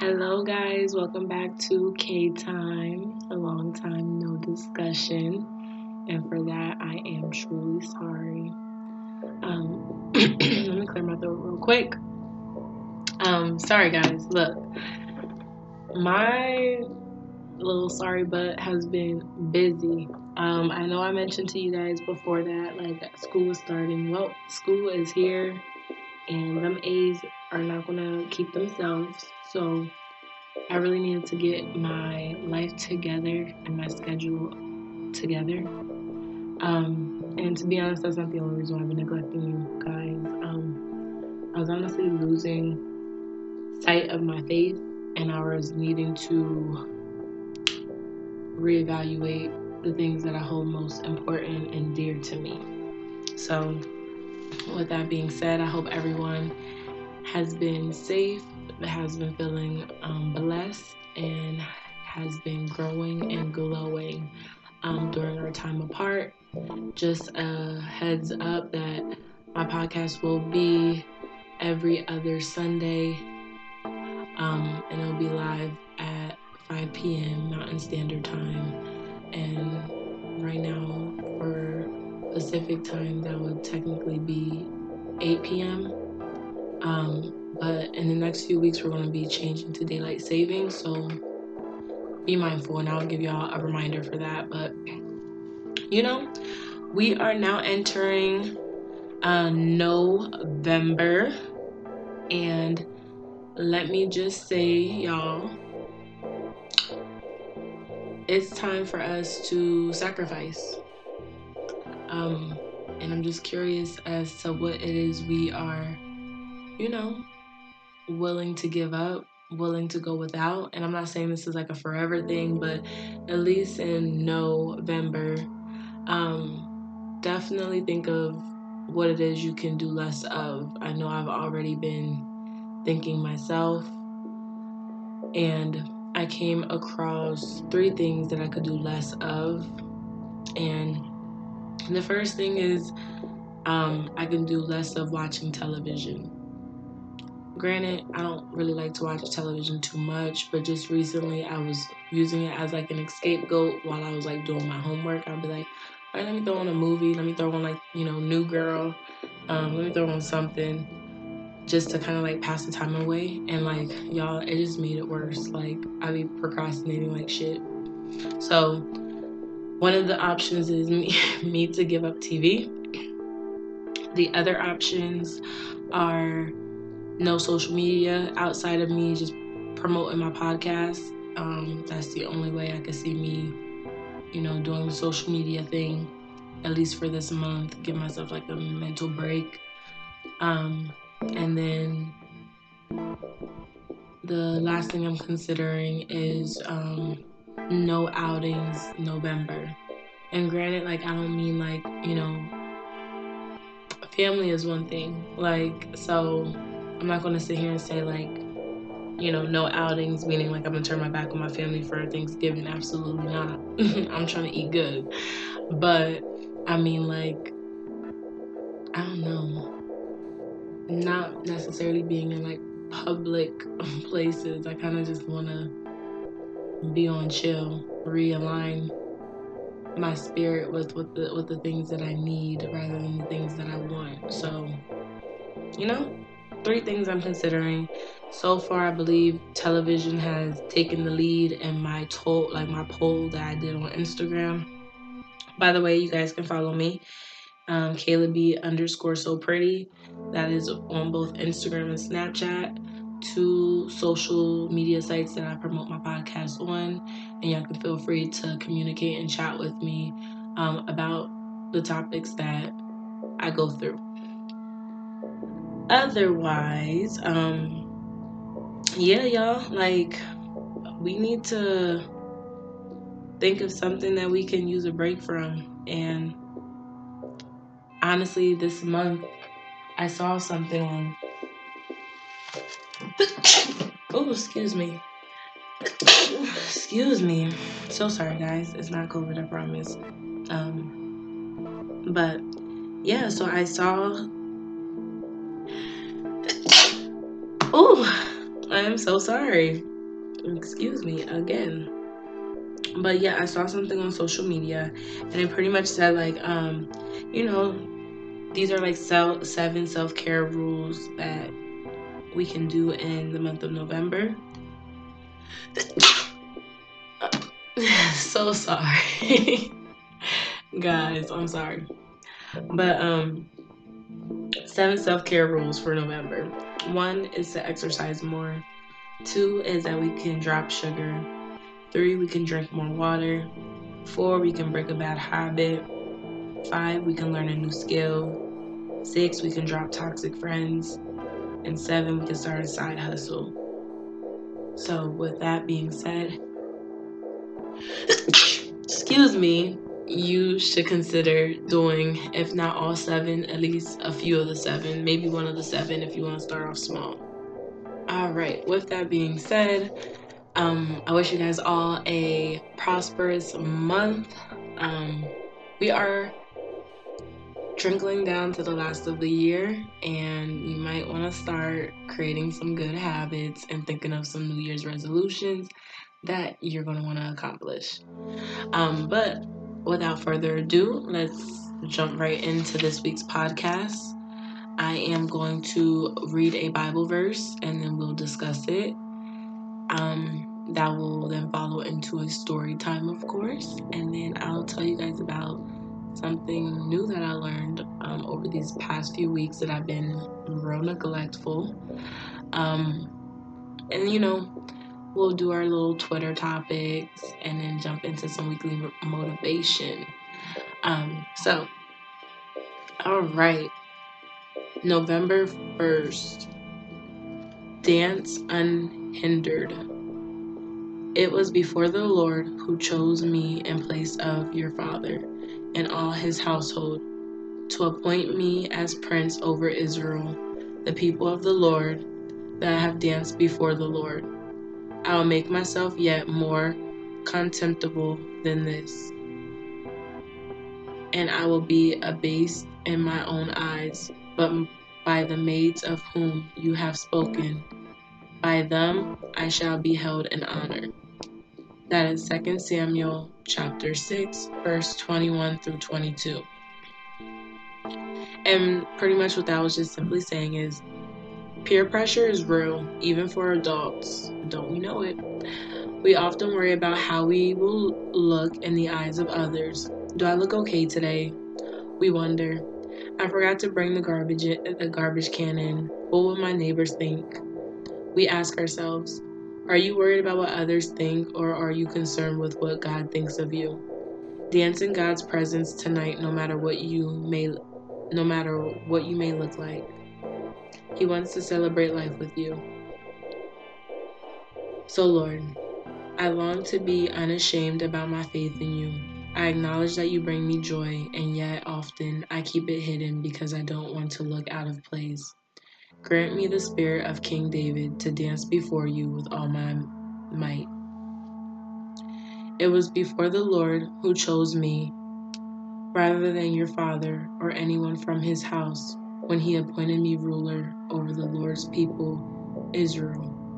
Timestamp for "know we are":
96.02-97.34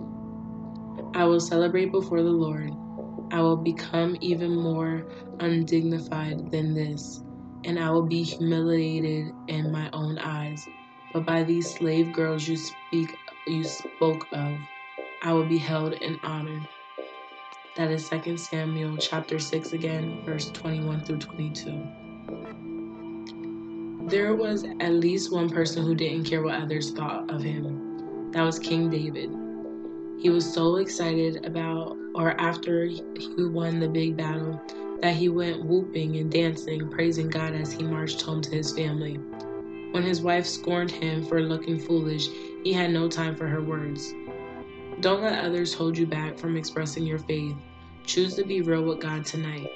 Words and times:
I 1.14 1.24
will 1.24 1.40
celebrate 1.40 1.92
before 1.92 2.22
the 2.22 2.30
Lord. 2.30 2.70
I 3.32 3.40
will 3.40 3.56
become 3.56 4.16
even 4.20 4.54
more 4.54 5.06
undignified 5.40 6.50
than 6.50 6.74
this, 6.74 7.22
and 7.64 7.78
I 7.78 7.90
will 7.90 8.06
be 8.06 8.22
humiliated 8.22 9.32
in 9.48 9.72
my 9.72 9.88
own 9.92 10.18
eyes. 10.18 10.68
But 11.12 11.26
by 11.26 11.42
these 11.44 11.74
slave 11.74 12.12
girls 12.12 12.48
you 12.48 12.56
speak 12.56 13.16
you 13.46 13.64
spoke 13.64 14.28
of, 14.32 14.58
I 15.22 15.32
will 15.32 15.46
be 15.46 15.58
held 15.58 15.94
in 15.94 16.18
honor. 16.22 16.62
That 17.76 17.90
is 17.90 18.08
2 18.08 18.36
Samuel 18.36 18.96
chapter 18.96 19.38
6 19.38 19.72
again, 19.72 20.22
verse 20.24 20.50
21 20.50 21.04
through 21.04 21.18
22 21.18 21.86
there 24.12 24.34
was 24.34 24.64
at 24.80 24.92
least 24.92 25.32
one 25.32 25.48
person 25.48 25.82
who 25.82 25.94
didn't 25.94 26.24
care 26.24 26.42
what 26.42 26.60
others 26.60 26.90
thought 26.90 27.30
of 27.30 27.42
him. 27.42 28.30
That 28.32 28.42
was 28.42 28.58
King 28.58 28.90
David. 28.90 29.30
He 30.20 30.28
was 30.28 30.52
so 30.52 30.76
excited 30.76 31.46
about, 31.46 31.96
or 32.14 32.38
after 32.38 32.84
he 32.84 33.02
won 33.38 33.80
the 33.80 33.88
big 33.88 34.18
battle, 34.18 34.60
that 35.00 35.14
he 35.14 35.30
went 35.30 35.64
whooping 35.64 36.16
and 36.16 36.30
dancing, 36.30 36.90
praising 36.90 37.30
God 37.30 37.54
as 37.54 37.72
he 37.72 37.84
marched 37.84 38.20
home 38.20 38.42
to 38.42 38.50
his 38.50 38.72
family. 38.72 39.18
When 39.92 40.02
his 40.02 40.22
wife 40.22 40.46
scorned 40.46 40.90
him 40.90 41.24
for 41.24 41.42
looking 41.42 41.78
foolish, 41.78 42.28
he 42.64 42.72
had 42.72 42.90
no 42.90 43.08
time 43.08 43.36
for 43.36 43.46
her 43.46 43.62
words. 43.62 44.14
Don't 45.00 45.22
let 45.22 45.44
others 45.44 45.74
hold 45.74 45.98
you 45.98 46.06
back 46.06 46.38
from 46.38 46.56
expressing 46.56 47.04
your 47.04 47.18
faith. 47.18 47.54
Choose 48.06 48.34
to 48.36 48.44
be 48.44 48.62
real 48.62 48.82
with 48.84 49.00
God 49.00 49.26
tonight. 49.26 49.70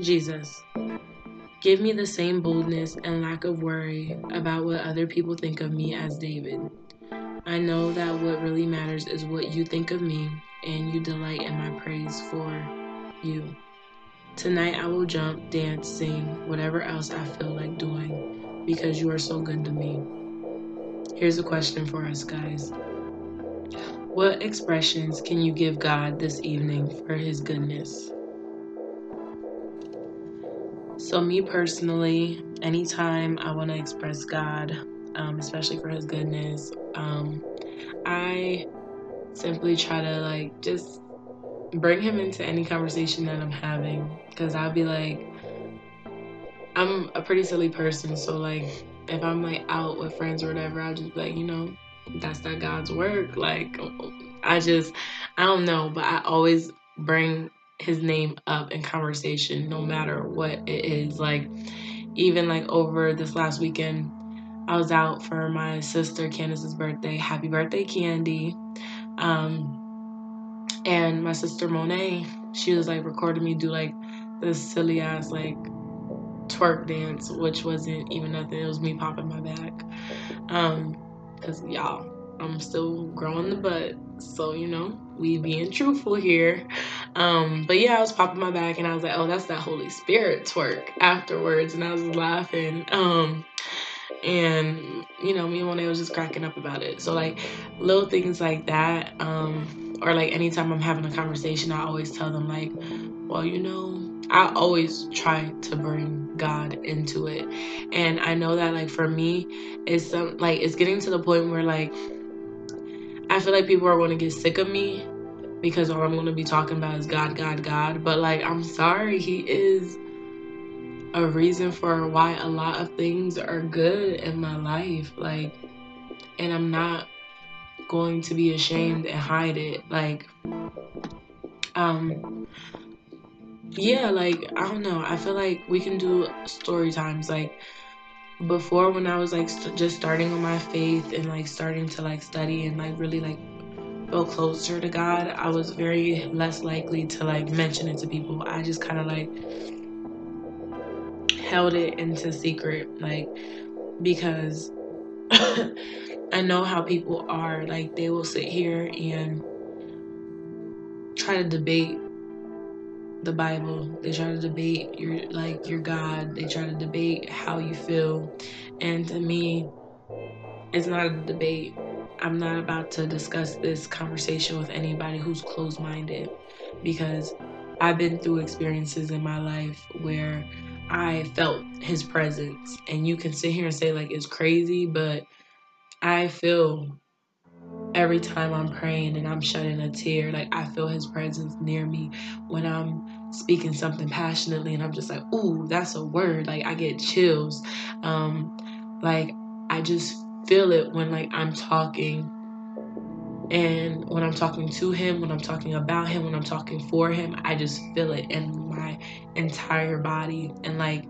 Jesus. 0.00 0.62
Give 1.60 1.80
me 1.80 1.92
the 1.92 2.06
same 2.06 2.40
boldness 2.40 2.96
and 3.04 3.20
lack 3.20 3.44
of 3.44 3.62
worry 3.62 4.16
about 4.32 4.64
what 4.64 4.80
other 4.80 5.06
people 5.06 5.34
think 5.34 5.60
of 5.60 5.72
me 5.72 5.94
as 5.94 6.16
David. 6.16 6.60
I 7.44 7.58
know 7.58 7.92
that 7.92 8.20
what 8.22 8.42
really 8.42 8.66
matters 8.66 9.06
is 9.06 9.26
what 9.26 9.52
you 9.52 9.66
think 9.66 9.90
of 9.90 10.00
me, 10.00 10.30
and 10.64 10.92
you 10.92 11.00
delight 11.00 11.42
in 11.42 11.54
my 11.58 11.78
praise 11.80 12.22
for 12.30 12.66
you. 13.22 13.54
Tonight 14.36 14.76
I 14.76 14.86
will 14.86 15.04
jump, 15.04 15.50
dance, 15.50 15.88
sing, 15.88 16.48
whatever 16.48 16.82
else 16.82 17.10
I 17.10 17.24
feel 17.24 17.50
like 17.50 17.76
doing, 17.76 18.53
because 18.66 19.00
you 19.00 19.10
are 19.10 19.18
so 19.18 19.40
good 19.40 19.64
to 19.66 19.72
me. 19.72 20.02
Here's 21.16 21.38
a 21.38 21.44
question 21.44 21.86
for 21.86 22.04
us, 22.06 22.24
guys 22.24 22.72
What 24.12 24.42
expressions 24.42 25.20
can 25.20 25.42
you 25.42 25.52
give 25.52 25.78
God 25.78 26.18
this 26.18 26.42
evening 26.42 26.88
for 27.06 27.14
His 27.14 27.40
goodness? 27.40 28.12
So, 30.98 31.20
me 31.20 31.42
personally, 31.42 32.42
anytime 32.62 33.38
I 33.38 33.52
want 33.52 33.70
to 33.70 33.76
express 33.76 34.24
God, 34.24 34.76
um, 35.16 35.38
especially 35.40 35.78
for 35.78 35.88
His 35.88 36.06
goodness, 36.06 36.72
um, 36.94 37.42
I 38.06 38.66
simply 39.34 39.76
try 39.76 40.02
to 40.02 40.20
like 40.20 40.60
just 40.62 41.02
bring 41.74 42.02
Him 42.02 42.20
into 42.20 42.44
any 42.44 42.64
conversation 42.64 43.26
that 43.26 43.40
I'm 43.40 43.52
having 43.52 44.20
because 44.30 44.54
I'll 44.54 44.72
be 44.72 44.84
like, 44.84 45.20
I'm 46.76 47.10
a 47.14 47.22
pretty 47.22 47.44
silly 47.44 47.68
person, 47.68 48.16
so 48.16 48.36
like 48.36 48.64
if 49.08 49.22
I'm 49.22 49.42
like 49.42 49.62
out 49.68 49.98
with 49.98 50.14
friends 50.14 50.42
or 50.42 50.48
whatever, 50.48 50.80
I'll 50.80 50.94
just 50.94 51.14
be 51.14 51.20
like, 51.20 51.36
you 51.36 51.44
know, 51.44 51.74
that's 52.16 52.42
not 52.42 52.58
God's 52.58 52.90
work. 52.90 53.36
Like 53.36 53.78
I 54.42 54.60
just 54.60 54.92
I 55.36 55.44
don't 55.44 55.64
know, 55.64 55.90
but 55.90 56.04
I 56.04 56.22
always 56.24 56.72
bring 56.98 57.50
his 57.78 58.02
name 58.02 58.36
up 58.46 58.70
in 58.70 58.82
conversation 58.82 59.68
no 59.68 59.82
matter 59.82 60.22
what 60.22 60.68
it 60.68 60.84
is. 60.84 61.18
Like 61.18 61.48
even 62.14 62.48
like 62.48 62.68
over 62.68 63.12
this 63.14 63.34
last 63.34 63.60
weekend, 63.60 64.10
I 64.68 64.76
was 64.76 64.90
out 64.90 65.22
for 65.22 65.48
my 65.48 65.80
sister 65.80 66.28
Candace's 66.28 66.74
birthday. 66.74 67.16
Happy 67.16 67.48
birthday, 67.48 67.84
Candy. 67.84 68.54
Um 69.18 69.80
and 70.86 71.22
my 71.22 71.32
sister 71.32 71.68
Monet, 71.68 72.26
she 72.52 72.74
was 72.74 72.88
like 72.88 73.04
recording 73.04 73.44
me 73.44 73.54
do 73.54 73.70
like 73.70 73.94
this 74.40 74.60
silly 74.60 75.00
ass 75.00 75.30
like 75.30 75.56
twerk 76.48 76.86
dance, 76.86 77.30
which 77.30 77.64
wasn't 77.64 78.12
even 78.12 78.32
nothing. 78.32 78.60
It 78.60 78.66
was 78.66 78.80
me 78.80 78.94
popping 78.94 79.28
my 79.28 79.40
back. 79.40 79.72
Um, 80.48 80.96
cause 81.40 81.62
y'all, 81.64 82.10
I'm 82.40 82.60
still 82.60 83.04
growing 83.08 83.50
the 83.50 83.56
butt. 83.56 83.94
So, 84.18 84.52
you 84.52 84.68
know, 84.68 84.98
we 85.16 85.38
being 85.38 85.70
truthful 85.70 86.14
here. 86.14 86.66
Um, 87.16 87.64
but 87.66 87.78
yeah, 87.78 87.96
I 87.96 88.00
was 88.00 88.12
popping 88.12 88.40
my 88.40 88.50
back 88.50 88.78
and 88.78 88.86
I 88.86 88.94
was 88.94 89.02
like, 89.02 89.16
oh, 89.16 89.26
that's 89.26 89.46
that 89.46 89.58
Holy 89.58 89.90
Spirit 89.90 90.44
twerk 90.46 90.90
afterwards. 91.00 91.74
And 91.74 91.84
I 91.84 91.92
was 91.92 92.02
laughing. 92.02 92.84
Um, 92.92 93.44
and 94.22 95.04
you 95.22 95.34
know, 95.34 95.46
me 95.46 95.58
and 95.58 95.68
Monet 95.68 95.86
was 95.86 95.98
just 95.98 96.14
cracking 96.14 96.44
up 96.44 96.56
about 96.56 96.82
it. 96.82 97.00
So 97.00 97.12
like 97.12 97.38
little 97.78 98.06
things 98.06 98.40
like 98.40 98.66
that, 98.66 99.14
um, 99.20 99.98
or 100.02 100.14
like 100.14 100.32
anytime 100.32 100.72
I'm 100.72 100.80
having 100.80 101.04
a 101.04 101.10
conversation, 101.10 101.72
I 101.72 101.84
always 101.84 102.10
tell 102.10 102.30
them 102.30 102.48
like, 102.48 102.72
well, 103.28 103.44
you 103.44 103.60
know, 103.60 104.03
I 104.30 104.52
always 104.54 105.08
try 105.12 105.52
to 105.62 105.76
bring 105.76 106.36
God 106.36 106.74
into 106.84 107.26
it. 107.26 107.46
And 107.92 108.20
I 108.20 108.34
know 108.34 108.56
that 108.56 108.74
like 108.74 108.88
for 108.88 109.08
me, 109.08 109.46
it's 109.86 110.10
some 110.10 110.38
like 110.38 110.60
it's 110.60 110.74
getting 110.74 111.00
to 111.00 111.10
the 111.10 111.18
point 111.18 111.50
where 111.50 111.62
like 111.62 111.92
I 113.30 113.40
feel 113.40 113.52
like 113.52 113.66
people 113.66 113.88
are 113.88 113.96
going 113.96 114.10
to 114.10 114.16
get 114.16 114.32
sick 114.32 114.58
of 114.58 114.68
me 114.68 115.06
because 115.60 115.90
all 115.90 116.02
I'm 116.02 116.14
going 116.14 116.26
to 116.26 116.32
be 116.32 116.44
talking 116.44 116.76
about 116.76 116.98
is 116.98 117.06
God, 117.06 117.36
God, 117.36 117.62
God. 117.62 118.04
But 118.04 118.18
like 118.18 118.42
I'm 118.42 118.64
sorry, 118.64 119.18
he 119.18 119.40
is 119.40 119.96
a 121.14 121.26
reason 121.26 121.70
for 121.70 122.08
why 122.08 122.36
a 122.36 122.48
lot 122.48 122.80
of 122.80 122.94
things 122.96 123.38
are 123.38 123.60
good 123.60 124.20
in 124.20 124.40
my 124.40 124.56
life. 124.56 125.12
Like 125.16 125.54
and 126.38 126.52
I'm 126.52 126.70
not 126.70 127.08
going 127.88 128.22
to 128.22 128.34
be 128.34 128.54
ashamed 128.54 129.06
and 129.06 129.18
hide 129.18 129.56
it. 129.56 129.88
Like 129.88 130.28
um 131.74 132.46
yeah, 133.70 134.10
like 134.10 134.52
I 134.56 134.68
don't 134.68 134.82
know. 134.82 135.02
I 135.04 135.16
feel 135.16 135.34
like 135.34 135.62
we 135.68 135.80
can 135.80 135.98
do 135.98 136.28
story 136.46 136.92
times. 136.92 137.28
Like 137.28 137.58
before, 138.46 138.90
when 138.90 139.06
I 139.06 139.16
was 139.16 139.32
like 139.32 139.48
st- 139.48 139.76
just 139.76 139.96
starting 139.96 140.32
on 140.32 140.42
my 140.42 140.58
faith 140.58 141.12
and 141.12 141.28
like 141.28 141.46
starting 141.46 141.88
to 141.90 142.02
like 142.02 142.22
study 142.22 142.66
and 142.66 142.76
like 142.78 142.98
really 142.98 143.20
like 143.20 143.38
feel 144.10 144.24
closer 144.24 144.80
to 144.80 144.88
God, 144.88 145.28
I 145.28 145.48
was 145.48 145.70
very 145.70 146.26
less 146.32 146.62
likely 146.62 147.06
to 147.06 147.24
like 147.24 147.50
mention 147.50 147.88
it 147.88 147.98
to 147.98 148.06
people. 148.06 148.42
I 148.46 148.62
just 148.62 148.80
kind 148.80 149.00
of 149.00 149.06
like 149.06 149.30
held 151.38 151.74
it 151.74 151.98
into 151.98 152.32
secret, 152.32 153.00
like 153.00 153.28
because 154.02 154.70
I 155.30 156.42
know 156.42 156.64
how 156.64 156.82
people 156.82 157.26
are. 157.28 157.66
Like 157.66 157.96
they 157.96 158.10
will 158.10 158.24
sit 158.24 158.44
here 158.44 158.90
and 158.96 159.42
try 161.16 161.36
to 161.36 161.44
debate 161.48 161.98
the 163.24 163.32
Bible. 163.32 163.98
They 164.02 164.12
try 164.12 164.32
to 164.32 164.38
debate 164.38 164.98
your 164.98 165.28
like 165.30 165.66
your 165.68 165.80
God. 165.80 166.34
They 166.34 166.46
try 166.46 166.66
to 166.66 166.74
debate 166.74 167.28
how 167.30 167.58
you 167.58 167.74
feel. 167.74 168.30
And 168.80 169.06
to 169.08 169.18
me, 169.18 169.68
it's 170.72 170.86
not 170.86 171.06
a 171.06 171.10
debate. 171.10 171.74
I'm 172.20 172.38
not 172.38 172.58
about 172.58 172.90
to 172.92 173.06
discuss 173.06 173.56
this 173.56 173.86
conversation 173.86 174.58
with 174.58 174.70
anybody 174.70 175.18
who's 175.18 175.42
closed-minded 175.42 176.30
because 176.82 177.34
I've 177.80 177.98
been 177.98 178.18
through 178.18 178.38
experiences 178.38 179.10
in 179.10 179.22
my 179.22 179.40
life 179.40 179.84
where 180.00 180.44
I 180.90 181.24
felt 181.34 181.64
his 181.80 182.02
presence 182.02 182.78
and 182.88 183.06
you 183.06 183.16
can 183.16 183.32
sit 183.32 183.52
here 183.52 183.66
and 183.66 183.74
say 183.74 183.92
like 183.92 184.10
it's 184.10 184.26
crazy, 184.26 184.86
but 184.86 185.26
I 186.02 186.28
feel 186.28 186.98
every 187.94 188.18
time 188.18 188.52
I'm 188.52 188.68
praying 188.68 189.16
and 189.16 189.26
I'm 189.26 189.40
shedding 189.40 189.80
a 189.80 189.90
tear, 189.90 190.32
like 190.32 190.48
I 190.52 190.64
feel 190.64 190.88
his 190.88 191.06
presence 191.06 191.54
near 191.60 191.86
me 191.86 192.10
when 192.48 192.66
I'm 192.66 193.32
speaking 193.32 193.72
something 193.72 194.08
passionately 194.08 194.74
and 194.74 194.82
I'm 194.82 194.92
just 194.92 195.10
like, 195.10 195.22
ooh, 195.32 195.66
that's 195.68 195.94
a 195.94 196.04
word. 196.04 196.46
Like 196.46 196.66
I 196.66 196.74
get 196.74 196.98
chills. 196.98 197.62
Um, 198.02 198.56
like 199.02 199.32
I 199.70 199.80
just 199.80 200.24
feel 200.46 200.72
it 200.72 200.92
when 200.92 201.10
like 201.10 201.30
I'm 201.32 201.52
talking 201.52 202.30
and 203.50 204.08
when 204.08 204.22
I'm 204.22 204.32
talking 204.32 204.68
to 204.68 204.90
him, 204.90 205.20
when 205.20 205.30
I'm 205.30 205.40
talking 205.40 205.74
about 205.74 206.08
him, 206.08 206.24
when 206.24 206.34
I'm 206.34 206.42
talking 206.42 206.80
for 206.88 207.10
him, 207.10 207.36
I 207.44 207.54
just 207.54 207.80
feel 207.94 208.12
it 208.12 208.30
in 208.30 208.68
my 208.68 208.98
entire 209.36 209.98
body. 209.98 210.52
And 210.64 210.78
like 210.78 211.04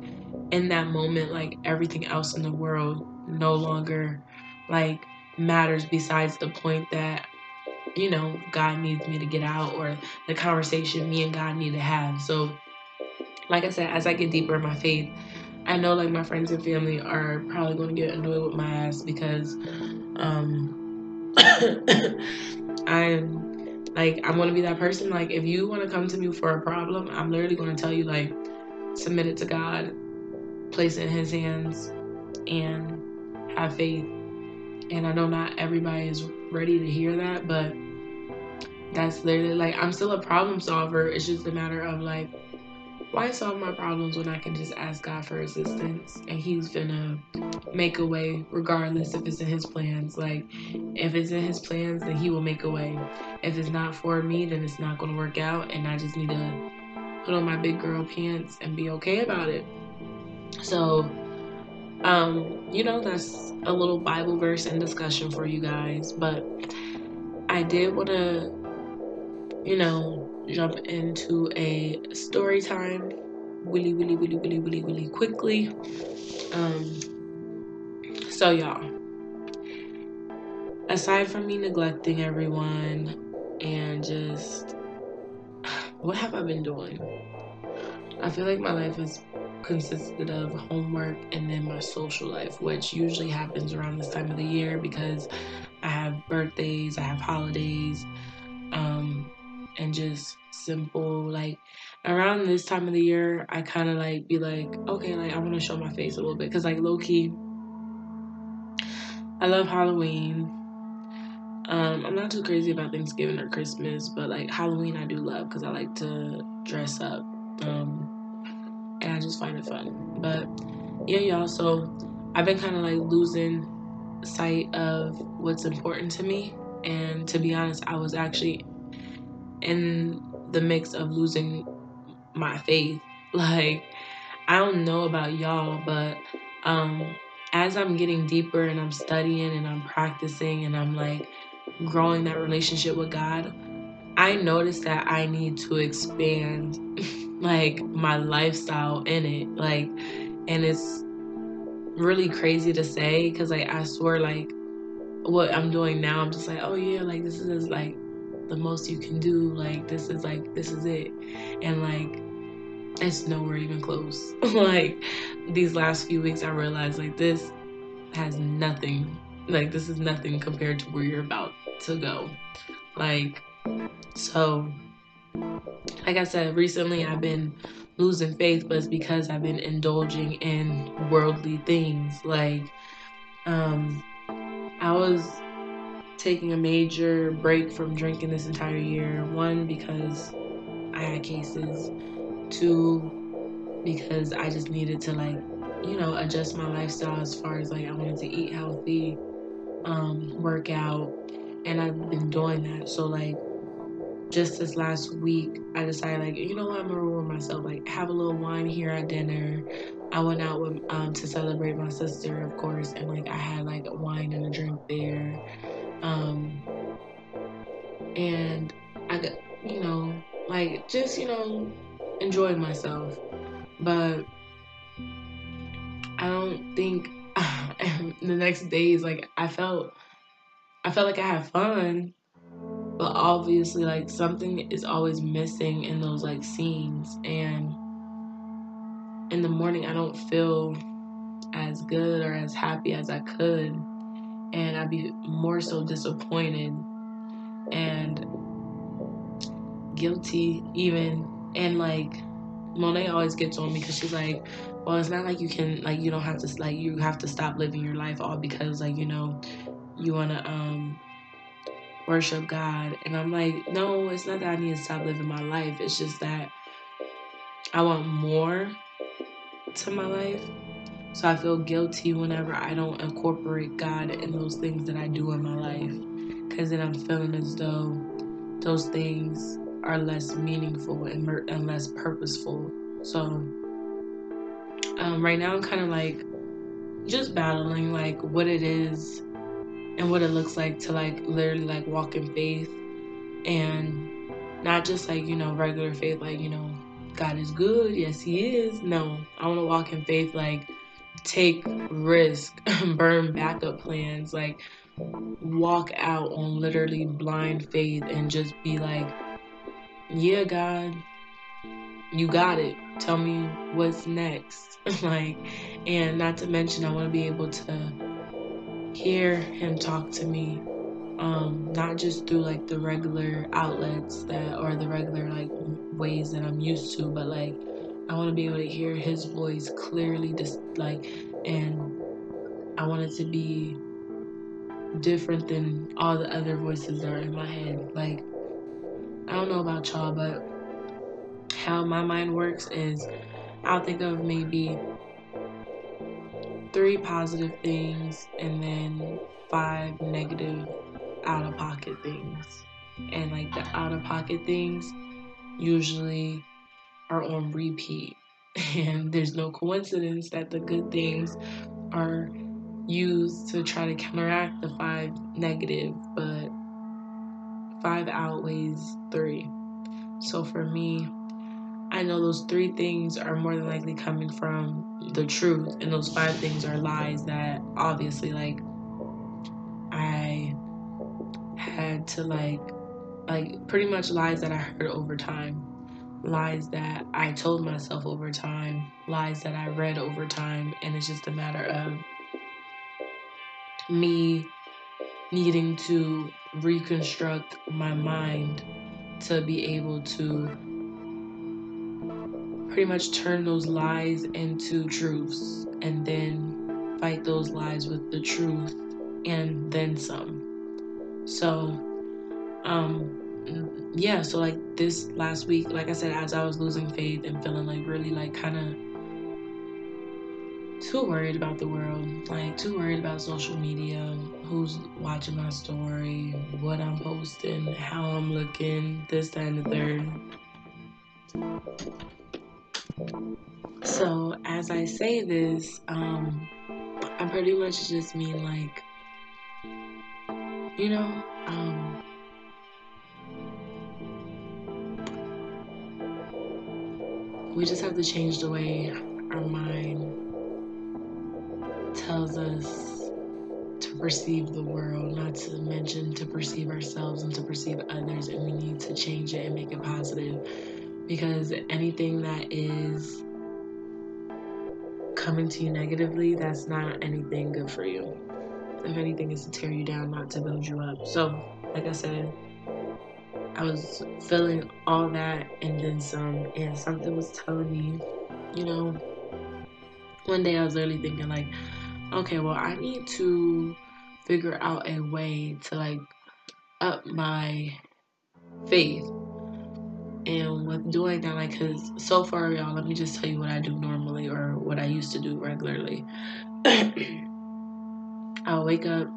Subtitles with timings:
[0.50, 4.22] in that moment, like everything else in the world no longer
[4.68, 5.06] like
[5.36, 7.26] matters besides the point that
[7.96, 11.72] you know God needs me to get out or the conversation me and God need
[11.72, 12.20] to have.
[12.20, 12.58] So
[13.48, 15.10] like I said, as I get deeper in my faith,
[15.66, 18.66] I know like my friends and family are probably going to get annoyed with my
[18.66, 19.54] ass because
[20.16, 21.32] um
[22.86, 26.16] I'm like I'm going to be that person like if you want to come to
[26.16, 28.32] me for a problem, I'm literally going to tell you like
[28.94, 29.92] submit it to God,
[30.72, 31.92] place it in his hands
[32.46, 33.00] and
[33.56, 34.04] have faith
[34.90, 37.74] and I know not everybody is ready to hear that, but
[38.92, 41.08] that's literally like I'm still a problem solver.
[41.08, 42.30] It's just a matter of like,
[43.10, 47.18] why solve my problems when I can just ask God for assistance and He's gonna
[47.72, 50.16] make a way regardless if it's in His plans.
[50.16, 50.46] Like,
[50.94, 52.98] if it's in His plans, then He will make a way.
[53.42, 56.30] If it's not for me, then it's not gonna work out, and I just need
[56.30, 56.70] to
[57.24, 59.64] put on my big girl pants and be okay about it.
[60.62, 61.08] So,
[62.04, 66.12] um, you know, that's a little Bible verse and discussion for you guys.
[66.12, 66.46] But
[67.48, 68.52] I did want to,
[69.64, 73.10] you know, jump into a story time
[73.64, 75.68] really, really, really, really, really, really quickly.
[76.52, 77.00] Um,
[78.30, 78.90] so, y'all,
[80.90, 84.76] aside from me neglecting everyone and just
[86.00, 87.00] what have I been doing?
[88.20, 89.20] I feel like my life has
[89.64, 94.36] consisted of homework and then my social life, which usually happens around this time of
[94.36, 95.28] the year because
[95.82, 98.04] I have birthdays, I have holidays,
[98.72, 99.30] um,
[99.78, 101.58] and just simple like
[102.04, 105.38] around this time of the year, I kind of like be like, okay, like I
[105.38, 107.32] want to show my face a little bit because like low key,
[109.40, 110.50] I love Halloween.
[111.66, 115.48] Um, I'm not too crazy about Thanksgiving or Christmas, but like Halloween, I do love
[115.48, 117.24] because I like to dress up.
[117.62, 118.13] Um,
[119.24, 120.20] just find it fun.
[120.20, 120.46] But
[121.08, 121.48] yeah, y'all.
[121.48, 123.66] So I've been kind of like losing
[124.24, 126.54] sight of what's important to me.
[126.84, 128.64] And to be honest, I was actually
[129.62, 130.20] in
[130.52, 131.64] the mix of losing
[132.34, 133.00] my faith.
[133.34, 133.82] Like,
[134.46, 136.22] I don't know about y'all, but
[136.62, 137.16] um,
[137.52, 141.26] as I'm getting deeper and I'm studying and I'm practicing and I'm like
[141.84, 143.52] growing that relationship with God,
[144.16, 146.78] I noticed that I need to expand
[147.40, 149.48] like my lifestyle in it.
[149.48, 149.88] Like,
[150.48, 151.02] and it's
[151.96, 154.50] really crazy to say because like I swear like
[155.22, 157.96] what I'm doing now, I'm just like, oh yeah, like this is like
[158.48, 159.54] the most you can do.
[159.54, 161.10] Like this is like this is it,
[161.62, 162.22] and like
[163.00, 164.34] it's nowhere even close.
[164.42, 165.02] like
[165.48, 167.50] these last few weeks, I realized like this
[168.14, 169.18] has nothing.
[169.48, 172.30] Like this is nothing compared to where you're about to go.
[172.96, 173.42] Like
[174.14, 174.72] so.
[176.06, 177.54] Like I said, recently I've been
[177.96, 182.24] losing faith, but it's because I've been indulging in worldly things.
[182.24, 182.62] Like,
[183.46, 184.02] um,
[184.80, 185.30] I was
[186.18, 189.24] taking a major break from drinking this entire year.
[189.32, 190.32] One, because
[190.92, 191.90] I had cases.
[192.50, 195.38] Two, because I just needed to, like,
[195.84, 199.18] you know, adjust my lifestyle as far as like I wanted to eat healthy,
[199.84, 201.12] um, work out,
[201.64, 202.88] and I've been doing that.
[202.88, 203.36] So, like,
[204.30, 207.64] just this last week, I decided like, you know what, I'm gonna reward myself.
[207.64, 209.62] Like, have a little wine here at dinner.
[210.12, 213.64] I went out with um to celebrate my sister, of course, and like I had
[213.64, 215.40] like wine and a drink there.
[216.02, 216.62] Um,
[218.16, 218.72] and
[219.08, 219.32] I got,
[219.64, 220.14] you know,
[220.48, 221.72] like just you know,
[222.20, 223.18] enjoying myself.
[223.80, 224.24] But
[226.18, 227.08] I don't think
[228.22, 229.92] the next days like I felt
[230.84, 232.14] I felt like I had fun
[232.96, 237.18] but obviously like something is always missing in those like scenes.
[237.24, 237.74] And
[239.32, 240.76] in the morning I don't feel
[241.52, 243.72] as good or as happy as I could.
[244.52, 246.72] And I'd be more so disappointed
[247.72, 248.24] and
[249.96, 251.26] guilty even.
[251.56, 252.14] And like
[252.76, 254.44] Monet always gets on me because she's like
[254.84, 257.28] well it's not like you can like you don't have to like you have to
[257.28, 259.40] stop living your life all because like you know
[259.96, 260.98] you want to um
[262.06, 262.98] worship God.
[263.02, 265.80] And I'm like, no, it's not that I need to stop living my life.
[265.80, 266.50] It's just that
[267.72, 268.70] I want more
[269.74, 270.42] to my life.
[271.12, 275.32] So I feel guilty whenever I don't incorporate God in those things that I do
[275.32, 276.48] in my life.
[276.48, 278.00] Because then I'm feeling as though
[278.60, 282.70] those things are less meaningful and, mer- and less purposeful.
[283.02, 283.20] So
[284.98, 286.24] um, right now I'm kind of like
[287.06, 289.22] just battling like what it is
[289.98, 292.70] and what it looks like to like literally like walk in faith
[293.44, 294.10] and
[294.62, 296.74] not just like you know regular faith like you know
[297.14, 298.82] god is good yes he is.
[298.82, 300.68] No i want to walk in faith like
[301.22, 302.60] take risk
[302.96, 304.60] burn backup plans like
[304.96, 309.08] walk out on literally blind faith and just be like
[310.10, 310.94] yeah god
[312.14, 312.76] you got it.
[313.00, 313.42] Tell me
[313.74, 314.78] what's next.
[315.02, 315.38] Like
[315.86, 317.92] and not to mention i want to be able to
[318.96, 320.60] hear him talk to me
[321.18, 325.48] um not just through like the regular outlets that or the regular like
[325.92, 327.54] ways that I'm used to but like
[328.08, 331.04] I want to be able to hear his voice clearly just like
[331.44, 332.04] and
[332.76, 333.76] I want it to be
[335.00, 337.90] different than all the other voices that are in my head.
[337.94, 338.20] Like
[339.28, 340.42] I don't know about y'all but
[341.54, 343.06] how my mind works is
[343.64, 344.78] I'll think of maybe
[346.74, 350.66] three positive things and then five negative
[351.24, 352.66] out of pocket things.
[353.12, 354.84] And like the out of pocket things
[355.60, 356.44] usually
[357.10, 358.16] are on repeat.
[358.76, 361.36] And there's no coincidence that the good things
[361.92, 362.28] are
[362.88, 366.48] used to try to counteract the five negative, but
[367.82, 369.48] five outweighs three.
[370.20, 371.08] So for me,
[371.94, 376.12] I know those three things are more than likely coming from the truth, and those
[376.12, 378.58] five things are lies that obviously, like,
[379.92, 380.56] I
[381.56, 382.58] had to, like,
[383.28, 385.64] like, pretty much lies that I heard over time,
[386.24, 391.06] lies that I told myself over time, lies that I read over time, and it's
[391.06, 392.02] just a matter of
[393.88, 394.50] me
[395.30, 398.64] needing to reconstruct my mind
[399.20, 400.63] to be able to
[402.74, 408.74] pretty much turn those lies into truths and then fight those lies with the truth
[409.24, 411.22] and then some.
[411.24, 411.68] So,
[412.64, 417.22] um, yeah, so like this last week, like I said, as I was losing faith
[417.24, 418.74] and feeling like really like kind of
[420.82, 426.32] too worried about the world, like too worried about social media, who's watching my story,
[426.60, 430.10] what I'm posting, how I'm looking, this, that, and the third.
[433.82, 436.48] So as I say this, um,
[437.18, 438.82] I pretty much just mean like,
[440.78, 442.02] you know, um,
[447.56, 448.92] we just have to change the way
[449.32, 450.20] our mind
[451.96, 453.10] tells us
[453.80, 458.44] to perceive the world, not to mention to perceive ourselves and to perceive others, and
[458.44, 460.46] we need to change it and make it positive
[461.06, 463.22] because anything that is
[465.14, 468.16] coming to you negatively, that's not anything good for you.
[468.84, 471.06] If anything, is to tear you down, not to build you up.
[471.06, 471.42] So,
[471.74, 472.30] like I said,
[473.56, 478.00] I was feeling all that and then some, and something was telling me,
[478.54, 478.96] you know,
[480.26, 481.46] one day I was literally thinking, like,
[482.12, 483.74] okay, well, I need to
[484.26, 486.00] figure out a way to, like,
[486.80, 487.72] up my
[488.66, 489.04] faith
[490.26, 493.50] and with doing that, like, cause so far, y'all, let me just tell you what
[493.50, 496.04] I do normally or what I used to do regularly.
[498.46, 499.08] I'll wake up,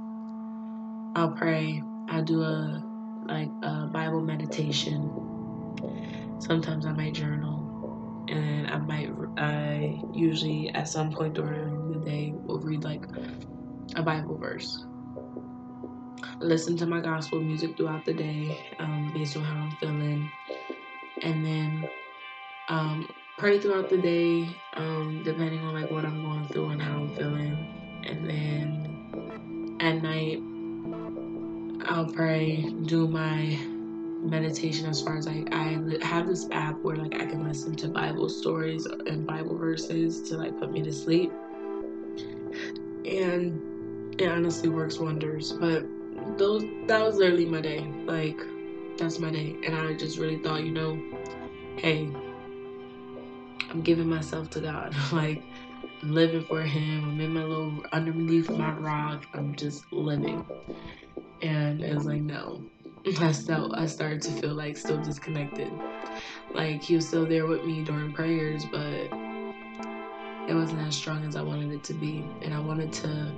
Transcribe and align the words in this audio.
I'll 1.15 1.31
pray, 1.31 1.81
I 2.09 2.21
do 2.21 2.41
a 2.41 2.83
like 3.27 3.49
a 3.63 3.87
Bible 3.87 4.21
meditation. 4.21 5.11
Sometimes 6.39 6.85
I 6.85 6.93
might 6.93 7.13
journal, 7.13 8.25
and 8.29 8.67
I 8.67 8.77
might 8.77 9.09
I 9.37 9.99
usually 10.13 10.69
at 10.69 10.87
some 10.87 11.11
point 11.11 11.33
during 11.33 11.91
the 11.91 11.99
day 11.99 12.33
will 12.45 12.59
read 12.59 12.83
like 12.83 13.03
a 13.95 14.03
Bible 14.03 14.37
verse. 14.37 14.85
Listen 16.39 16.77
to 16.77 16.85
my 16.85 17.01
gospel 17.01 17.41
music 17.41 17.75
throughout 17.77 18.05
the 18.05 18.13
day, 18.13 18.57
um, 18.79 19.11
based 19.13 19.35
on 19.37 19.43
how 19.43 19.63
I'm 19.63 19.71
feeling 19.71 20.31
and 21.21 21.45
then 21.45 21.87
um, 22.67 23.07
pray 23.37 23.59
throughout 23.59 23.89
the 23.89 23.97
day, 23.97 24.61
um, 24.73 25.21
depending 25.23 25.63
on 25.63 25.73
like 25.73 25.89
what 25.89 26.05
I'm 26.05 26.21
going 26.21 26.47
through 26.47 26.69
and 26.69 26.81
how 26.81 26.97
I'm 26.97 27.15
feeling. 27.15 28.03
And 28.03 28.29
then 28.29 29.77
at 29.79 30.01
night, 30.01 30.39
I'll 31.89 32.11
pray, 32.11 32.69
do 32.83 33.07
my 33.07 33.57
meditation 34.21 34.87
as 34.87 35.01
far 35.01 35.17
as 35.17 35.27
like 35.27 35.53
I 35.53 35.79
have 36.01 36.27
this 36.27 36.49
app 36.51 36.79
where 36.81 36.95
like 36.95 37.15
I 37.15 37.25
can 37.25 37.47
listen 37.47 37.75
to 37.77 37.87
Bible 37.87 38.27
stories 38.29 38.85
and 38.85 39.25
Bible 39.25 39.57
verses 39.57 40.21
to 40.29 40.37
like 40.37 40.57
put 40.59 40.71
me 40.71 40.81
to 40.81 40.91
sleep. 40.91 41.31
And 43.05 44.19
it 44.19 44.27
honestly 44.27 44.69
works 44.69 44.99
wonders. 44.99 45.53
But 45.53 45.85
those 46.37 46.63
that 46.87 47.01
was 47.01 47.15
literally 47.15 47.45
my 47.45 47.61
day. 47.61 47.79
Like 48.05 48.39
that's 48.97 49.19
my 49.19 49.29
day. 49.29 49.55
And 49.63 49.75
I 49.75 49.93
just 49.93 50.17
really 50.17 50.37
thought, 50.37 50.63
you 50.63 50.71
know, 50.71 51.01
hey, 51.77 52.09
I'm 53.69 53.81
giving 53.81 54.09
myself 54.09 54.49
to 54.51 54.61
God. 54.61 54.95
like, 55.11 55.43
I'm 56.01 56.11
living 56.13 56.43
for 56.43 56.61
Him. 56.61 57.03
I'm 57.05 57.21
in 57.21 57.33
my 57.33 57.43
little, 57.43 57.83
underneath 57.91 58.49
my 58.49 58.71
rock. 58.73 59.25
I'm 59.33 59.55
just 59.55 59.91
living. 59.91 60.45
And 61.41 61.81
it 61.83 61.93
was 61.93 62.05
like, 62.05 62.21
no. 62.21 62.63
I, 63.19 63.33
felt, 63.33 63.73
I 63.77 63.85
started 63.85 64.21
to 64.23 64.31
feel 64.31 64.53
like 64.53 64.77
still 64.77 65.01
disconnected. 65.03 65.71
Like, 66.53 66.81
He 66.81 66.95
was 66.95 67.07
still 67.07 67.25
there 67.25 67.45
with 67.45 67.63
me 67.65 67.83
during 67.83 68.13
prayers, 68.13 68.65
but 68.65 69.09
it 70.47 70.53
wasn't 70.53 70.81
as 70.81 70.95
strong 70.95 71.25
as 71.25 71.35
I 71.35 71.41
wanted 71.41 71.71
it 71.71 71.83
to 71.85 71.93
be. 71.93 72.25
And 72.41 72.53
I 72.53 72.59
wanted 72.59 72.93
to, 72.93 73.31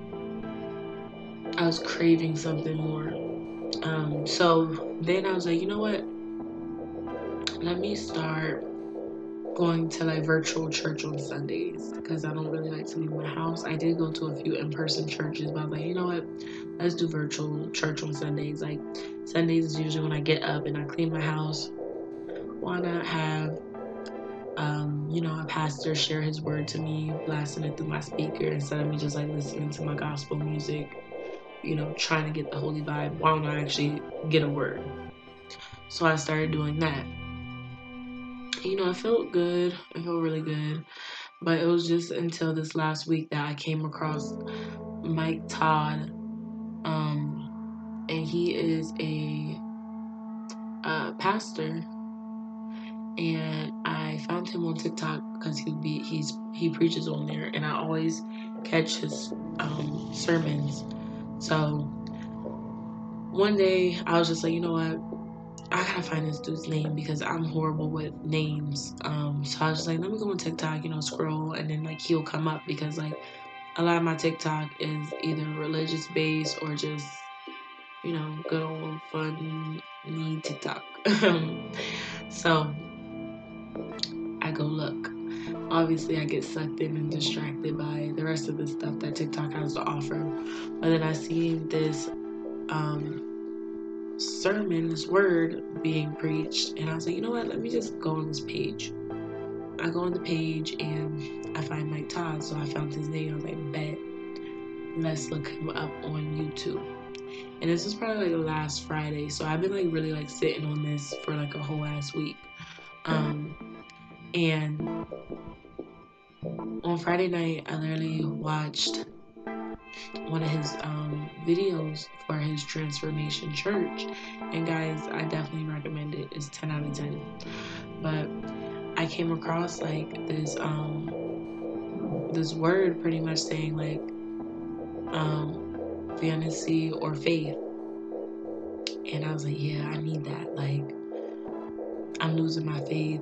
I 1.58 1.66
was 1.66 1.80
craving 1.80 2.38
something 2.38 2.78
more. 2.78 3.29
Um, 3.84 4.26
so 4.28 4.98
then 5.02 5.26
I 5.26 5.34
was 5.34 5.46
like, 5.46 5.62
you 5.62 5.68
know 5.68 5.80
what? 5.80 6.04
Let 7.64 7.80
me 7.80 7.96
start 7.96 8.64
going 9.60 9.90
to 9.90 10.06
like 10.06 10.24
virtual 10.24 10.70
church 10.70 11.04
on 11.04 11.20
Sundays 11.20 11.92
because 11.92 12.24
I 12.24 12.34
don't 12.34 12.50
really 12.50 12.70
like 12.70 12.86
to 12.88 13.00
leave 13.00 13.12
my 13.12 13.28
house. 13.28 13.66
I 13.66 13.76
did 13.76 13.98
go 13.98 14.10
to 14.10 14.28
a 14.28 14.36
few 14.36 14.56
in 14.56 14.72
person 14.72 15.08
churches, 15.08 15.52
but 15.52 15.60
I 15.60 15.66
was 15.66 15.72
like, 15.74 15.86
you 15.86 15.94
know 15.94 16.08
what? 16.08 16.26
Let's 16.78 16.96
do 16.96 17.10
virtual 17.10 17.70
church 17.72 18.02
on 18.02 18.14
Sundays. 18.14 18.62
Like, 18.62 18.80
Sundays 19.26 19.66
is 19.66 19.78
usually 19.78 20.04
when 20.04 20.14
I 20.14 20.22
get 20.22 20.44
up 20.44 20.66
and 20.66 20.78
I 20.78 20.84
clean 20.84 21.12
my 21.12 21.20
house. 21.20 21.70
Why 22.62 22.80
not 22.80 23.06
have, 23.06 23.60
um, 24.56 25.08
you 25.12 25.20
know, 25.20 25.38
a 25.42 25.46
pastor 25.46 25.94
share 25.94 26.22
his 26.22 26.42
word 26.42 26.68
to 26.70 26.80
me, 26.80 27.14
blasting 27.26 27.66
it 27.66 27.76
through 27.76 27.88
my 27.88 28.00
speaker 28.00 28.46
instead 28.46 28.80
of 28.80 28.88
me 28.88 28.98
just 28.98 29.18
like 29.18 29.28
listening 29.28 29.70
to 29.72 29.84
my 29.84 29.96
gospel 29.96 30.38
music, 30.38 30.90
you 31.64 31.76
know, 31.76 31.94
trying 31.98 32.26
to 32.26 32.32
get 32.32 32.52
the 32.52 32.58
holy 32.58 32.82
vibe. 32.82 33.20
Why 33.20 33.30
don't 33.30 33.46
I 33.46 33.62
actually 33.62 34.02
get 34.30 34.44
a 34.44 34.50
word? 34.50 34.82
So 35.90 36.06
I 36.06 36.16
started 36.16 36.52
doing 36.52 36.80
that 36.80 37.06
you 38.64 38.76
know, 38.76 38.90
it 38.90 38.98
felt 38.98 39.32
good. 39.32 39.76
It 39.96 40.04
felt 40.04 40.22
really 40.22 40.42
good. 40.42 40.86
But 41.42 41.60
it 41.60 41.66
was 41.66 41.88
just 41.88 42.12
until 42.12 42.54
this 42.54 42.76
last 42.76 43.08
week 43.08 43.30
that 43.32 43.46
I 43.46 43.54
came 43.54 43.86
across 43.86 44.34
Mike 45.04 45.42
Todd. 45.48 46.12
Um, 46.86 48.06
and 48.10 48.26
he 48.26 48.56
is 48.56 48.94
a 49.00 49.58
uh, 50.88 51.14
pastor. 51.14 51.84
And 53.18 53.72
I 53.86 54.24
found 54.28 54.50
him 54.50 54.66
on 54.66 54.76
TikTok 54.76 55.22
because 55.34 55.58
he 55.58 55.74
be 55.82 56.00
he's 56.00 56.38
he 56.54 56.70
preaches 56.70 57.08
on 57.08 57.26
there, 57.26 57.52
and 57.54 57.66
I 57.66 57.72
always 57.72 58.22
catch 58.64 58.98
his 58.98 59.34
um, 59.60 60.10
sermons. 60.14 60.84
So 61.40 61.90
one 63.32 63.56
day 63.56 64.00
I 64.06 64.20
was 64.20 64.28
just 64.28 64.44
like, 64.44 64.54
you 64.54 64.60
know 64.60 64.74
what? 64.74 65.00
I 65.72 65.84
gotta 65.84 66.02
find 66.02 66.28
this 66.28 66.40
dude's 66.40 66.68
name 66.68 66.96
because 66.96 67.22
I'm 67.22 67.46
horrible 67.46 67.90
with 67.90 68.14
names. 68.24 68.96
Um, 69.02 69.46
so 69.46 69.66
I 69.66 69.70
was 69.70 69.80
just 69.80 69.88
like, 69.88 70.00
let 70.00 70.12
me 70.12 70.18
go 70.18 70.32
on 70.32 70.38
TikTok, 70.38 70.84
you 70.84 70.90
know, 70.90 71.00
scroll, 71.00 71.54
and 71.54 71.70
then 71.70 71.84
like 71.84 72.02
he'll 72.02 72.24
come 72.24 72.48
up 72.48 72.66
because 72.66 72.98
like 72.98 73.14
a 73.76 73.84
lot 73.84 73.98
of 73.98 74.04
my 74.04 74.16
TikTok 74.16 74.72
is 74.80 75.14
either 75.22 75.46
religious 75.52 76.08
based 76.08 76.58
or 76.62 76.76
just 76.76 77.24
you 78.04 78.14
know 78.14 78.44
good 78.50 78.64
old 78.64 79.00
fun 79.12 79.80
need 80.04 80.44
TikTok. 80.44 80.84
so 82.30 82.76
I 84.42 84.52
go 84.52 84.64
look. 84.64 85.19
Obviously, 85.72 86.18
I 86.20 86.26
get 86.26 86.44
sucked 86.44 86.80
in 86.80 86.96
and 86.98 87.12
distracted 87.12 87.78
by 87.78 88.12
the 88.16 88.24
rest 88.24 88.50
of 88.50 88.58
the 88.58 88.68
stuff 88.68 89.00
that 89.00 89.16
TikTok 89.16 89.52
has 89.54 89.74
to 89.74 89.82
offer. 89.82 90.20
But 90.80 90.90
then 90.90 91.04
I 91.04 91.14
see 91.14 91.56
this 91.56 92.08
um, 92.70 94.16
sermon, 94.18 94.90
this 94.90 95.08
word 95.08 95.82
being 95.82 96.16
preached, 96.16 96.78
and 96.78 96.90
I 96.90 96.96
was 96.96 97.06
like, 97.06 97.16
you 97.16 97.22
know 97.22 97.32
what? 97.32 97.48
Let 97.48 97.60
me 97.60 97.70
just 97.70 98.00
go 98.00 98.12
on 98.12 98.28
this 98.28 98.40
page. 98.40 98.92
I 99.80 99.90
go 99.90 100.02
on 100.02 100.12
the 100.12 100.20
page 100.20 100.76
and 100.80 101.58
I 101.58 101.62
find 101.62 101.90
Mike 101.90 102.10
Todd, 102.10 102.44
so 102.44 102.58
I 102.58 102.66
found 102.66 102.94
his 102.94 103.08
name. 103.08 103.32
I 103.32 103.36
was 103.36 103.46
like, 103.46 103.72
bet. 103.72 103.98
Let's 104.98 105.30
look 105.30 105.48
him 105.48 105.70
up 105.70 105.92
on 106.04 106.36
YouTube. 106.36 106.84
And 107.62 107.70
this 107.70 107.86
was 107.86 107.94
probably 107.94 108.24
like 108.24 108.32
the 108.32 108.38
last 108.38 108.84
Friday, 108.84 109.30
so 109.30 109.46
I've 109.46 109.62
been 109.62 109.74
like 109.74 109.94
really 109.94 110.12
like 110.12 110.30
sitting 110.30 110.66
on 110.66 110.84
this 110.84 111.14
for 111.24 111.36
like 111.36 111.56
a 111.56 111.60
whole 111.60 111.86
ass 111.86 112.14
week. 112.14 112.38
Um, 113.06 113.56
and 114.34 115.06
on 116.84 116.98
Friday 116.98 117.28
night, 117.28 117.66
I 117.70 117.76
literally 117.76 118.26
watched 118.26 119.06
one 120.28 120.44
of 120.44 120.50
his 120.50 120.76
um, 120.82 121.30
videos 121.46 122.08
for 122.28 122.38
his 122.38 122.64
transformation 122.64 123.54
church 123.54 124.06
and 124.54 124.66
guys 124.66 125.02
i 125.12 125.24
definitely 125.24 125.66
recommend 125.66 126.14
it 126.16 126.28
it's 126.32 126.50
10 126.50 126.72
out 126.72 126.84
of 126.86 126.94
10 126.94 127.22
but 128.02 128.28
i 129.02 129.06
came 129.06 129.32
across 129.32 129.82
like 129.82 130.28
this 130.28 130.56
um 130.58 132.30
this 132.34 132.54
word 132.54 133.02
pretty 133.02 133.20
much 133.20 133.40
saying 133.40 133.76
like 133.76 134.02
um 135.14 136.16
fantasy 136.20 136.92
or 136.92 137.16
faith 137.16 137.58
And 139.12 139.26
I 139.26 139.34
was 139.34 139.46
like, 139.46 139.56
yeah, 139.58 139.88
I 139.88 139.98
need 139.98 140.24
that. 140.26 140.56
Like, 140.56 140.84
I'm 142.20 142.36
losing 142.36 142.66
my 142.66 142.80
faith. 142.82 143.22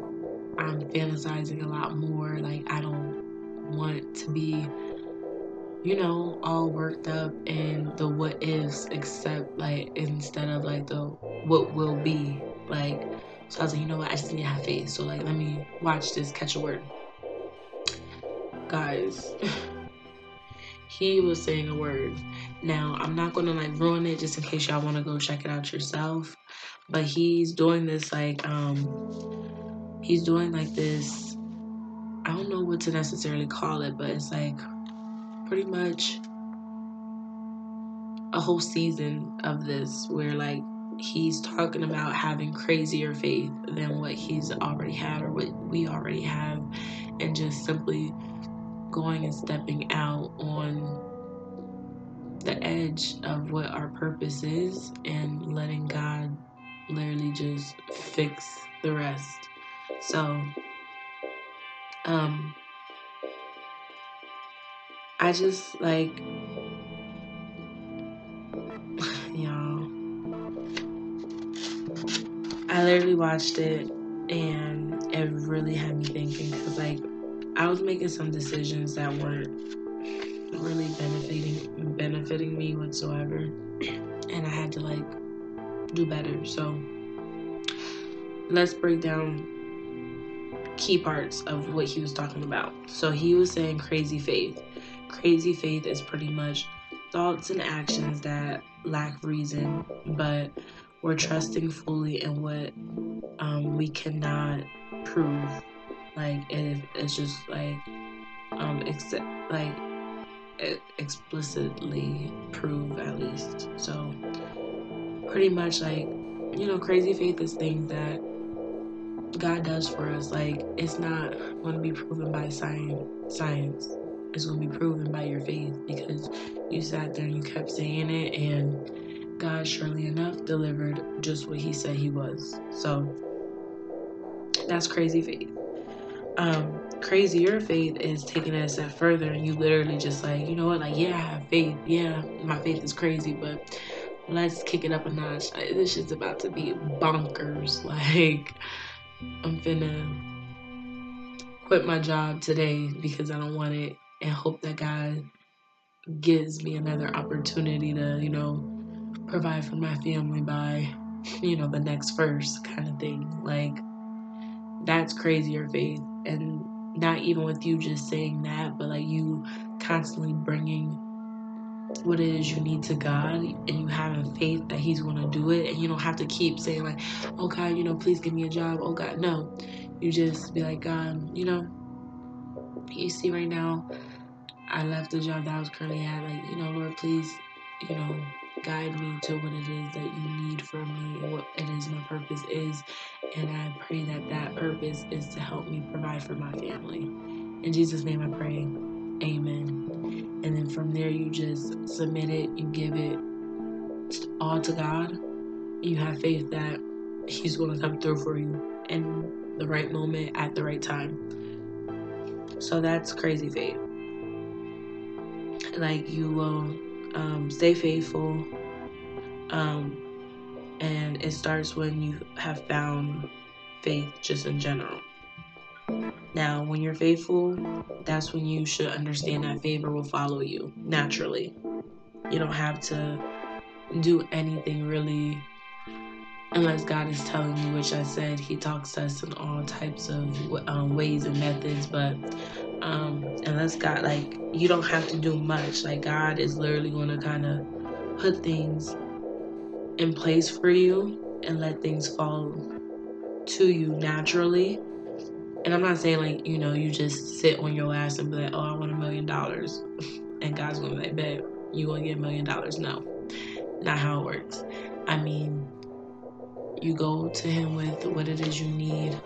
I'm 0.58 0.82
fantasizing 0.90 1.64
a 1.64 1.68
lot 1.68 1.96
more. 1.96 2.40
Like, 2.40 2.72
I 2.72 2.82
don't 2.82 3.72
want 3.76 4.16
to 4.16 4.32
be, 4.32 4.68
you 5.84 5.96
know, 5.96 6.40
all 6.44 6.70
worked 6.70 7.08
up 7.08 7.34
in 7.46 7.94
the 7.96 8.08
what 8.08 8.42
ifs, 8.42 8.86
except 8.92 9.58
like 9.58 9.92
instead 9.96 10.50
of 10.50 10.64
like 10.64 10.88
the 10.88 11.06
what 11.46 11.74
will 11.74 11.96
be. 11.96 12.42
Like, 12.68 13.02
so 13.50 13.62
I 13.62 13.64
was 13.64 13.74
like, 13.74 13.82
you 13.82 13.88
know 13.88 13.98
what? 13.98 14.10
I 14.10 14.16
just 14.16 14.34
need 14.34 14.42
to 14.42 14.48
have 14.48 14.64
faith. 14.64 14.90
So, 14.90 15.04
like, 15.04 15.24
let 15.24 15.36
me 15.36 15.66
watch 15.82 16.14
this, 16.14 16.32
catch 16.32 16.56
a 16.56 16.60
word. 16.60 16.84
Guys, 18.68 19.34
he 20.90 21.22
was 21.22 21.42
saying 21.42 21.70
a 21.70 21.76
word. 21.76 22.14
Now, 22.64 22.98
I'm 23.00 23.16
not 23.16 23.34
gonna 23.34 23.54
like 23.54 23.78
ruin 23.80 24.06
it 24.06 24.20
just 24.20 24.38
in 24.38 24.44
case 24.44 24.68
y'all 24.68 24.82
wanna 24.82 25.02
go 25.02 25.18
check 25.18 25.46
it 25.46 25.52
out 25.52 25.72
yourself. 25.72 26.36
But 26.90 27.04
he's 27.04 27.54
doing 27.54 27.86
this 27.86 28.12
like, 28.12 28.48
um, 28.48 29.67
he's 30.02 30.24
doing 30.24 30.52
like 30.52 30.74
this. 30.74 31.36
I 32.26 32.32
don't 32.32 32.50
know 32.50 32.62
what 32.62 32.82
to 32.82 32.92
necessarily 32.92 33.48
call 33.48 33.82
it, 33.82 33.98
but 33.98 34.10
it's 34.10 34.32
like 34.32 34.58
pretty 35.48 35.64
much 35.64 36.20
a 38.34 38.40
whole 38.40 38.60
season 38.60 39.40
of 39.44 39.66
this 39.66 40.08
where 40.10 40.34
like 40.34 40.62
he's 41.00 41.42
talking 41.42 41.84
about 41.84 42.14
having 42.14 42.54
crazier 42.54 43.14
faith 43.14 43.52
than 43.68 44.00
what 44.00 44.12
he's 44.14 44.52
already 44.52 44.94
had 44.94 45.22
or 45.22 45.32
what 45.32 45.50
we 45.68 45.88
already 45.88 46.22
have, 46.22 46.62
and 47.20 47.36
just 47.36 47.66
simply 47.66 48.12
going 48.92 49.26
and 49.26 49.34
stepping 49.34 49.92
out 49.92 50.32
on 50.40 51.04
the 52.44 52.62
edge 52.64 53.16
of 53.24 53.52
what 53.52 53.68
our 53.68 53.90
purpose 53.90 54.44
is 54.44 54.92
and 55.06 55.54
letting 55.54 55.88
God 55.88 56.36
literally 56.90 57.32
just 57.32 57.82
fix 57.92 58.68
the 58.82 58.94
rest. 58.94 59.50
So, 60.00 60.48
um, 62.06 62.54
I 65.20 65.32
just 65.32 65.82
like, 65.82 66.20
y'all, 69.34 69.88
I 72.70 72.84
literally 72.84 73.16
watched 73.16 73.58
it 73.58 73.90
and 74.30 74.94
it 75.14 75.32
really 75.32 75.74
had 75.74 75.98
me 75.98 76.06
thinking 76.06 76.52
because, 76.52 76.78
like, 76.78 77.00
I 77.56 77.68
was 77.68 77.82
making 77.82 78.10
some 78.10 78.30
decisions 78.30 78.94
that 78.96 79.12
weren't 79.14 79.48
really 80.54 80.88
benefiting 80.90 81.96
benefiting 81.98 82.56
me 82.58 82.76
whatsoever, 82.76 83.38
and 83.38 84.46
I 84.46 84.50
had 84.50 84.72
to 84.74 84.80
like 84.80 85.06
do 85.94 86.06
better. 86.06 86.46
So 86.46 86.80
let's 88.50 88.76
break 88.76 89.02
down 89.02 89.57
key 90.78 90.98
parts 90.98 91.42
of 91.44 91.74
what 91.74 91.86
he 91.86 92.00
was 92.00 92.14
talking 92.14 92.44
about. 92.44 92.74
So 92.88 93.12
he 93.12 93.36
was 93.36 93.52
saying 93.52 93.80
crazy 93.80 94.20
faith. 94.20 94.64
Crazy 95.10 95.54
faith 95.54 95.86
is 95.86 96.02
pretty 96.02 96.30
much 96.30 96.68
thoughts 97.12 97.50
and 97.50 97.62
actions 97.62 98.22
that 98.22 98.64
lack 98.84 99.24
reason, 99.24 99.84
but 100.06 100.52
we're 101.02 101.16
trusting 101.16 101.70
fully 101.70 102.24
in 102.24 102.42
what 102.42 102.74
um, 103.40 103.78
we 103.78 103.88
cannot 103.88 104.62
prove 105.06 105.50
like 106.16 106.42
it, 106.50 106.84
it's 106.96 107.16
just 107.16 107.48
like 107.48 107.78
um 108.52 108.82
except 108.82 109.24
like 109.52 109.72
explicitly 110.98 112.32
prove 112.52 112.98
at 113.00 113.20
least 113.20 113.70
so 113.78 114.14
pretty 115.28 115.50
much 115.50 115.82
like 115.82 116.08
you 116.58 116.66
know 116.66 116.80
crazy 116.80 117.14
faith 117.14 117.40
is 117.40 117.54
things 117.54 117.88
that 117.90 118.20
god 119.38 119.64
does 119.64 119.88
for 119.90 120.10
us 120.10 120.32
like 120.32 120.66
it's 120.78 121.00
not 121.00 121.36
going 121.62 121.74
to 121.74 121.82
be 121.82 121.92
proven 121.92 122.32
by 122.32 122.50
science 122.50 123.04
science 123.36 123.90
it's 124.34 124.46
going 124.46 124.60
to 124.60 124.68
be 124.68 124.78
proven 124.78 125.12
by 125.12 125.24
your 125.24 125.42
faith 125.42 125.74
because 125.86 126.30
you 126.70 126.82
sat 126.82 127.14
there 127.14 127.26
and 127.26 127.36
you 127.36 127.42
kept 127.42 127.72
saying 127.72 128.10
it 128.10 128.34
and 128.34 129.40
god 129.40 129.68
surely 129.68 130.08
enough 130.08 130.44
delivered 130.46 131.04
just 131.22 131.48
what 131.48 131.58
he 131.58 131.74
said 131.74 131.96
he 131.96 132.10
was 132.10 132.60
so 132.72 133.14
that's 134.68 134.88
crazy 134.88 135.22
faith 135.22 135.50
um, 136.38 136.88
crazier 137.02 137.60
faith 137.60 137.98
is 137.98 138.24
taking 138.24 138.54
it 138.54 138.64
a 138.66 138.70
step 138.70 138.92
further 138.92 139.32
and 139.32 139.46
you 139.46 139.56
literally 139.56 139.98
just 139.98 140.24
like, 140.24 140.48
you 140.48 140.56
know 140.56 140.68
what, 140.68 140.80
like, 140.80 140.96
yeah, 140.96 141.16
I 141.16 141.20
have 141.20 141.48
faith. 141.50 141.78
Yeah, 141.86 142.22
my 142.44 142.60
faith 142.60 142.84
is 142.84 142.94
crazy, 142.94 143.34
but 143.34 143.80
let's 144.28 144.64
kick 144.64 144.84
it 144.84 144.92
up 144.92 145.06
a 145.06 145.10
notch. 145.10 145.52
This 145.52 145.94
shit's 145.94 146.12
about 146.12 146.40
to 146.40 146.50
be 146.50 146.74
bonkers. 146.74 147.84
Like, 147.88 148.54
I'm 149.44 149.60
finna 149.62 150.06
quit 151.66 151.86
my 151.86 152.00
job 152.00 152.42
today 152.42 152.90
because 153.02 153.32
I 153.32 153.40
don't 153.40 153.56
want 153.56 153.74
it 153.74 153.96
and 154.22 154.32
hope 154.32 154.62
that 154.62 154.78
God 154.78 155.24
gives 156.22 156.64
me 156.64 156.76
another 156.76 157.14
opportunity 157.16 157.94
to, 157.94 158.20
you 158.22 158.30
know, 158.30 158.64
provide 159.28 159.66
for 159.66 159.76
my 159.76 159.96
family 159.96 160.42
by, 160.42 160.88
you 161.42 161.58
know, 161.58 161.68
the 161.68 161.80
next 161.80 162.12
first 162.12 162.64
kind 162.64 162.88
of 162.88 163.00
thing. 163.00 163.44
Like, 163.44 163.76
that's 164.86 165.14
crazier 165.14 165.68
faith 165.68 166.00
and 166.26 166.64
not 166.98 167.20
even 167.20 167.44
with 167.44 167.66
you 167.66 167.78
just 167.78 168.08
saying 168.10 168.42
that 168.42 168.78
but 168.78 168.88
like 168.88 169.06
you 169.06 169.44
constantly 169.80 170.34
bringing 170.34 170.98
what 172.04 172.20
it 172.20 172.36
is 172.36 172.52
you 172.52 172.62
need 172.62 172.84
to 172.84 172.96
God 172.96 173.36
and 173.36 173.70
you 173.70 173.88
having 173.88 174.36
faith 174.36 174.68
that 174.70 174.80
He's 174.80 175.02
going 175.02 175.18
to 175.18 175.28
do 175.28 175.52
it. 175.52 175.70
And 175.70 175.78
you 175.78 175.88
don't 175.88 176.02
have 176.02 176.18
to 176.18 176.26
keep 176.28 176.60
saying, 176.60 176.84
like, 176.84 177.00
oh 177.40 177.48
God, 177.48 177.78
you 177.78 177.84
know, 177.84 177.96
please 177.96 178.20
give 178.20 178.34
me 178.34 178.46
a 178.46 178.50
job. 178.50 178.80
Oh 178.82 178.94
God, 178.94 179.20
no. 179.20 179.58
You 180.02 180.12
just 180.12 180.54
be 180.54 180.64
like, 180.64 180.82
God, 180.82 181.38
you 181.38 181.46
know, 181.46 181.68
you 182.90 183.10
see 183.10 183.32
right 183.32 183.48
now, 183.50 183.88
I 184.70 184.84
left 184.84 185.12
the 185.12 185.20
job 185.20 185.46
that 185.46 185.56
I 185.56 185.60
was 185.60 185.70
currently 185.70 186.06
at. 186.06 186.24
Like, 186.24 186.44
you 186.46 186.58
know, 186.58 186.72
Lord, 186.72 186.98
please, 186.98 187.42
you 187.82 187.96
know, 187.96 188.26
guide 188.64 189.00
me 189.00 189.20
to 189.24 189.38
what 189.38 189.54
it 189.54 189.70
is 189.70 189.94
that 189.94 190.14
you 190.14 190.30
need 190.30 190.62
from 190.68 190.94
me 190.94 191.20
and 191.22 191.32
what 191.32 191.48
it 191.56 191.70
is 191.70 191.90
my 191.90 192.02
purpose 192.02 192.44
is. 192.50 192.84
And 193.36 193.50
I 193.50 193.72
pray 193.80 194.06
that 194.06 194.30
that 194.30 194.56
purpose 194.56 195.06
is 195.12 195.30
to 195.30 195.40
help 195.40 195.68
me 195.70 195.84
provide 195.92 196.24
for 196.24 196.36
my 196.36 196.52
family. 196.54 197.02
In 197.64 197.72
Jesus' 197.74 198.04
name 198.04 198.22
I 198.22 198.38
pray. 198.38 198.68
Amen. 199.24 199.87
And 200.44 200.56
then 200.56 200.70
from 200.70 200.92
there, 200.92 201.10
you 201.10 201.30
just 201.30 201.90
submit 201.90 202.30
it, 202.30 202.50
you 202.56 202.66
give 202.68 202.96
it 202.96 203.18
all 204.40 204.62
to 204.62 204.72
God. 204.72 205.18
You 205.82 205.98
have 205.98 206.20
faith 206.20 206.50
that 206.52 206.80
He's 207.28 207.58
going 207.58 207.74
to 207.74 207.80
come 207.80 208.00
through 208.00 208.18
for 208.24 208.38
you 208.38 208.84
in 208.90 209.32
the 209.58 209.68
right 209.68 209.92
moment 209.92 210.32
at 210.36 210.56
the 210.56 210.64
right 210.64 210.82
time. 210.82 211.18
So 212.60 212.82
that's 212.82 213.14
crazy 213.14 213.50
faith. 213.50 213.78
Like 215.78 216.10
you 216.10 216.32
will 216.32 216.76
um, 217.16 217.50
stay 217.52 217.74
faithful. 217.74 218.46
Um, 219.50 219.98
and 220.80 221.24
it 221.24 221.32
starts 221.32 221.76
when 221.76 222.02
you 222.02 222.20
have 222.36 222.66
found 222.68 223.30
faith 223.82 224.14
just 224.22 224.46
in 224.46 224.60
general. 224.60 225.02
Now, 226.34 226.64
when 226.64 226.82
you're 226.82 226.94
faithful, 226.94 227.58
that's 228.06 228.34
when 228.34 228.46
you 228.46 228.66
should 228.66 228.88
understand 228.88 229.44
that 229.44 229.62
favor 229.62 229.92
will 229.92 230.04
follow 230.04 230.42
you 230.42 230.72
naturally. 230.76 231.54
You 232.30 232.40
don't 232.40 232.52
have 232.54 232.80
to 232.82 233.20
do 234.02 234.28
anything 234.32 234.88
really 234.88 235.38
unless 236.52 236.84
God 236.84 237.08
is 237.08 237.24
telling 237.26 237.58
you, 237.58 237.74
which 237.74 237.94
I 237.94 238.04
said 238.04 238.40
He 238.40 238.56
talks 238.56 238.94
to 238.94 239.04
us 239.04 239.24
in 239.24 239.34
all 239.34 239.64
types 239.64 240.10
of 240.10 240.68
um, 240.68 240.96
ways 240.96 241.26
and 241.26 241.40
methods. 241.40 241.86
But 241.86 242.16
um, 242.82 243.24
unless 243.46 243.76
God, 243.76 244.04
like, 244.04 244.38
you 244.54 244.68
don't 244.68 244.86
have 244.86 245.08
to 245.10 245.18
do 245.18 245.36
much. 245.36 245.84
Like, 245.84 246.02
God 246.02 246.40
is 246.40 246.58
literally 246.58 246.90
going 246.90 247.10
to 247.10 247.18
kind 247.18 247.46
of 247.46 247.66
put 248.20 248.44
things 248.44 248.96
in 249.98 250.14
place 250.14 250.50
for 250.50 250.70
you 250.70 251.42
and 251.44 251.60
let 251.60 251.82
things 251.82 252.14
fall 252.16 252.54
to 253.46 253.72
you 253.72 253.90
naturally. 253.90 254.80
And 255.68 255.74
I'm 255.74 255.82
not 255.82 255.98
saying, 255.98 256.20
like, 256.20 256.48
you 256.48 256.58
know, 256.58 256.72
you 256.72 256.90
just 256.90 257.42
sit 257.42 257.60
on 257.60 257.74
your 257.76 257.94
ass 257.94 258.20
and 258.20 258.32
be 258.32 258.38
like, 258.38 258.54
oh, 258.54 258.60
I 258.62 258.72
want 258.72 258.90
a 258.90 258.96
million 258.96 259.26
dollars. 259.26 259.84
And 260.42 260.56
God's 260.56 260.80
to 260.80 260.90
be 260.90 260.96
like, 260.96 261.44
you 261.74 261.94
to 261.94 262.02
get 262.02 262.16
a 262.16 262.20
million 262.22 262.46
dollars. 262.46 262.80
No, 262.80 263.04
not 263.82 263.98
how 263.98 264.22
it 264.22 264.26
works. 264.26 264.64
I 265.08 265.18
mean, 265.18 265.68
you 266.82 266.94
go 266.94 267.28
to 267.28 267.48
Him 267.50 267.76
with 267.76 268.06
what 268.06 268.30
it 268.30 268.40
is 268.40 268.62
you 268.62 268.70
need 268.70 269.20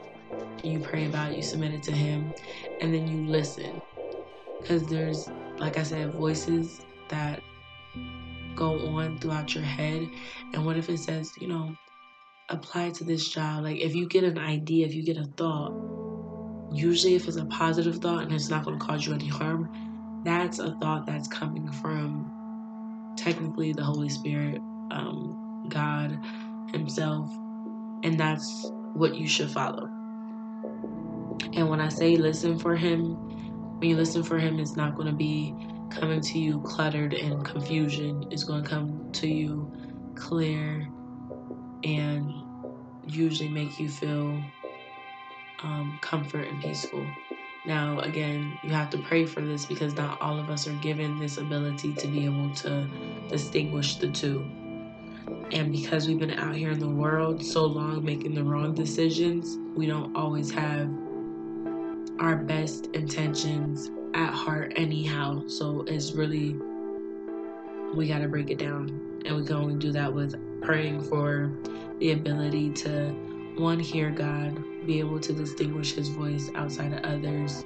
you 0.63 0.79
pray 0.79 1.05
about 1.05 1.31
it, 1.31 1.37
you 1.37 1.43
submit 1.43 1.75
it 1.75 1.83
to 1.83 1.91
Him, 1.91 2.33
and 2.79 2.91
then 2.91 3.07
you 3.07 3.29
listen. 3.29 3.79
Because 4.59 4.87
there's, 4.87 5.29
like 5.59 5.77
I 5.77 5.83
said, 5.83 6.11
voices 6.11 6.81
that 7.09 7.39
go 8.55 8.79
on 8.97 9.19
throughout 9.19 9.53
your 9.53 9.63
head. 9.63 10.09
And 10.53 10.65
what 10.65 10.75
if 10.75 10.89
it 10.89 10.97
says, 10.97 11.33
you 11.39 11.49
know, 11.49 11.75
apply 12.49 12.89
to 12.91 13.03
this 13.03 13.29
job? 13.29 13.63
Like, 13.63 13.79
if 13.79 13.93
you 13.93 14.07
get 14.07 14.23
an 14.23 14.39
idea, 14.39 14.87
if 14.87 14.95
you 14.95 15.03
get 15.03 15.17
a 15.17 15.25
thought, 15.37 16.00
usually 16.71 17.15
if 17.15 17.27
it's 17.27 17.37
a 17.37 17.45
positive 17.45 17.97
thought 17.97 18.23
and 18.23 18.33
it's 18.33 18.49
not 18.49 18.65
going 18.65 18.79
to 18.79 18.85
cause 18.85 19.05
you 19.05 19.13
any 19.13 19.27
harm, 19.27 19.69
that's 20.25 20.59
a 20.59 20.73
thought 20.81 21.05
that's 21.05 21.27
coming 21.27 21.71
from 21.71 22.31
technically 23.17 23.73
the 23.73 23.83
Holy 23.83 24.09
Spirit, 24.09 24.59
um, 24.91 25.65
God, 25.69 26.19
himself, 26.71 27.31
and 28.03 28.19
that's 28.19 28.71
what 28.93 29.15
you 29.15 29.27
should 29.27 29.51
follow. 29.51 29.87
And 31.53 31.69
when 31.69 31.81
I 31.81 31.89
say 31.89 32.15
listen 32.15 32.57
for 32.59 32.75
him, 32.75 33.17
when 33.79 33.89
you 33.89 33.95
listen 33.97 34.23
for 34.23 34.39
him, 34.39 34.59
it's 34.59 34.75
not 34.77 34.95
going 34.95 35.07
to 35.07 35.15
be 35.15 35.53
coming 35.89 36.21
to 36.21 36.39
you 36.39 36.61
cluttered 36.61 37.13
and 37.13 37.45
confusion. 37.45 38.25
It's 38.31 38.43
going 38.43 38.63
to 38.63 38.69
come 38.69 39.11
to 39.13 39.27
you 39.27 39.71
clear 40.15 40.87
and 41.83 42.31
usually 43.07 43.49
make 43.49 43.79
you 43.79 43.89
feel 43.89 44.53
um, 45.63 45.97
comfort 46.01 46.47
and 46.47 46.61
peaceful. 46.61 47.05
Now, 47.65 47.99
again, 47.99 48.57
you 48.63 48.71
have 48.71 48.89
to 48.89 48.97
pray 48.97 49.25
for 49.25 49.41
this 49.41 49.65
because 49.65 49.93
not 49.93 50.19
all 50.19 50.39
of 50.39 50.49
us 50.49 50.67
are 50.67 50.73
given 50.73 51.19
this 51.19 51.37
ability 51.37 51.93
to 51.93 52.07
be 52.07 52.25
able 52.25 52.49
to 52.55 52.87
distinguish 53.29 53.95
the 53.95 54.09
two. 54.09 54.43
And 55.51 55.71
because 55.71 56.07
we've 56.07 56.17
been 56.17 56.31
out 56.31 56.55
here 56.55 56.71
in 56.71 56.79
the 56.79 56.89
world 56.89 57.43
so 57.45 57.65
long 57.65 58.03
making 58.03 58.33
the 58.33 58.43
wrong 58.43 58.73
decisions, 58.73 59.57
we 59.75 59.85
don't 59.85 60.15
always 60.15 60.49
have 60.51 60.89
our 62.19 62.35
best 62.35 62.87
intentions 62.87 63.91
at 64.13 64.33
heart, 64.33 64.73
anyhow. 64.75 65.47
So 65.47 65.83
it's 65.87 66.13
really, 66.13 66.55
we 67.93 68.07
got 68.07 68.19
to 68.19 68.27
break 68.27 68.49
it 68.49 68.57
down. 68.57 68.89
And 69.25 69.35
we 69.35 69.45
can 69.45 69.55
only 69.55 69.75
do 69.75 69.91
that 69.91 70.11
with 70.11 70.35
praying 70.61 71.03
for 71.03 71.51
the 71.99 72.13
ability 72.13 72.71
to, 72.71 73.09
one, 73.57 73.79
hear 73.79 74.09
God, 74.09 74.63
be 74.85 74.99
able 74.99 75.19
to 75.19 75.33
distinguish 75.33 75.93
his 75.93 76.09
voice 76.09 76.49
outside 76.55 76.93
of 76.93 77.03
others. 77.03 77.63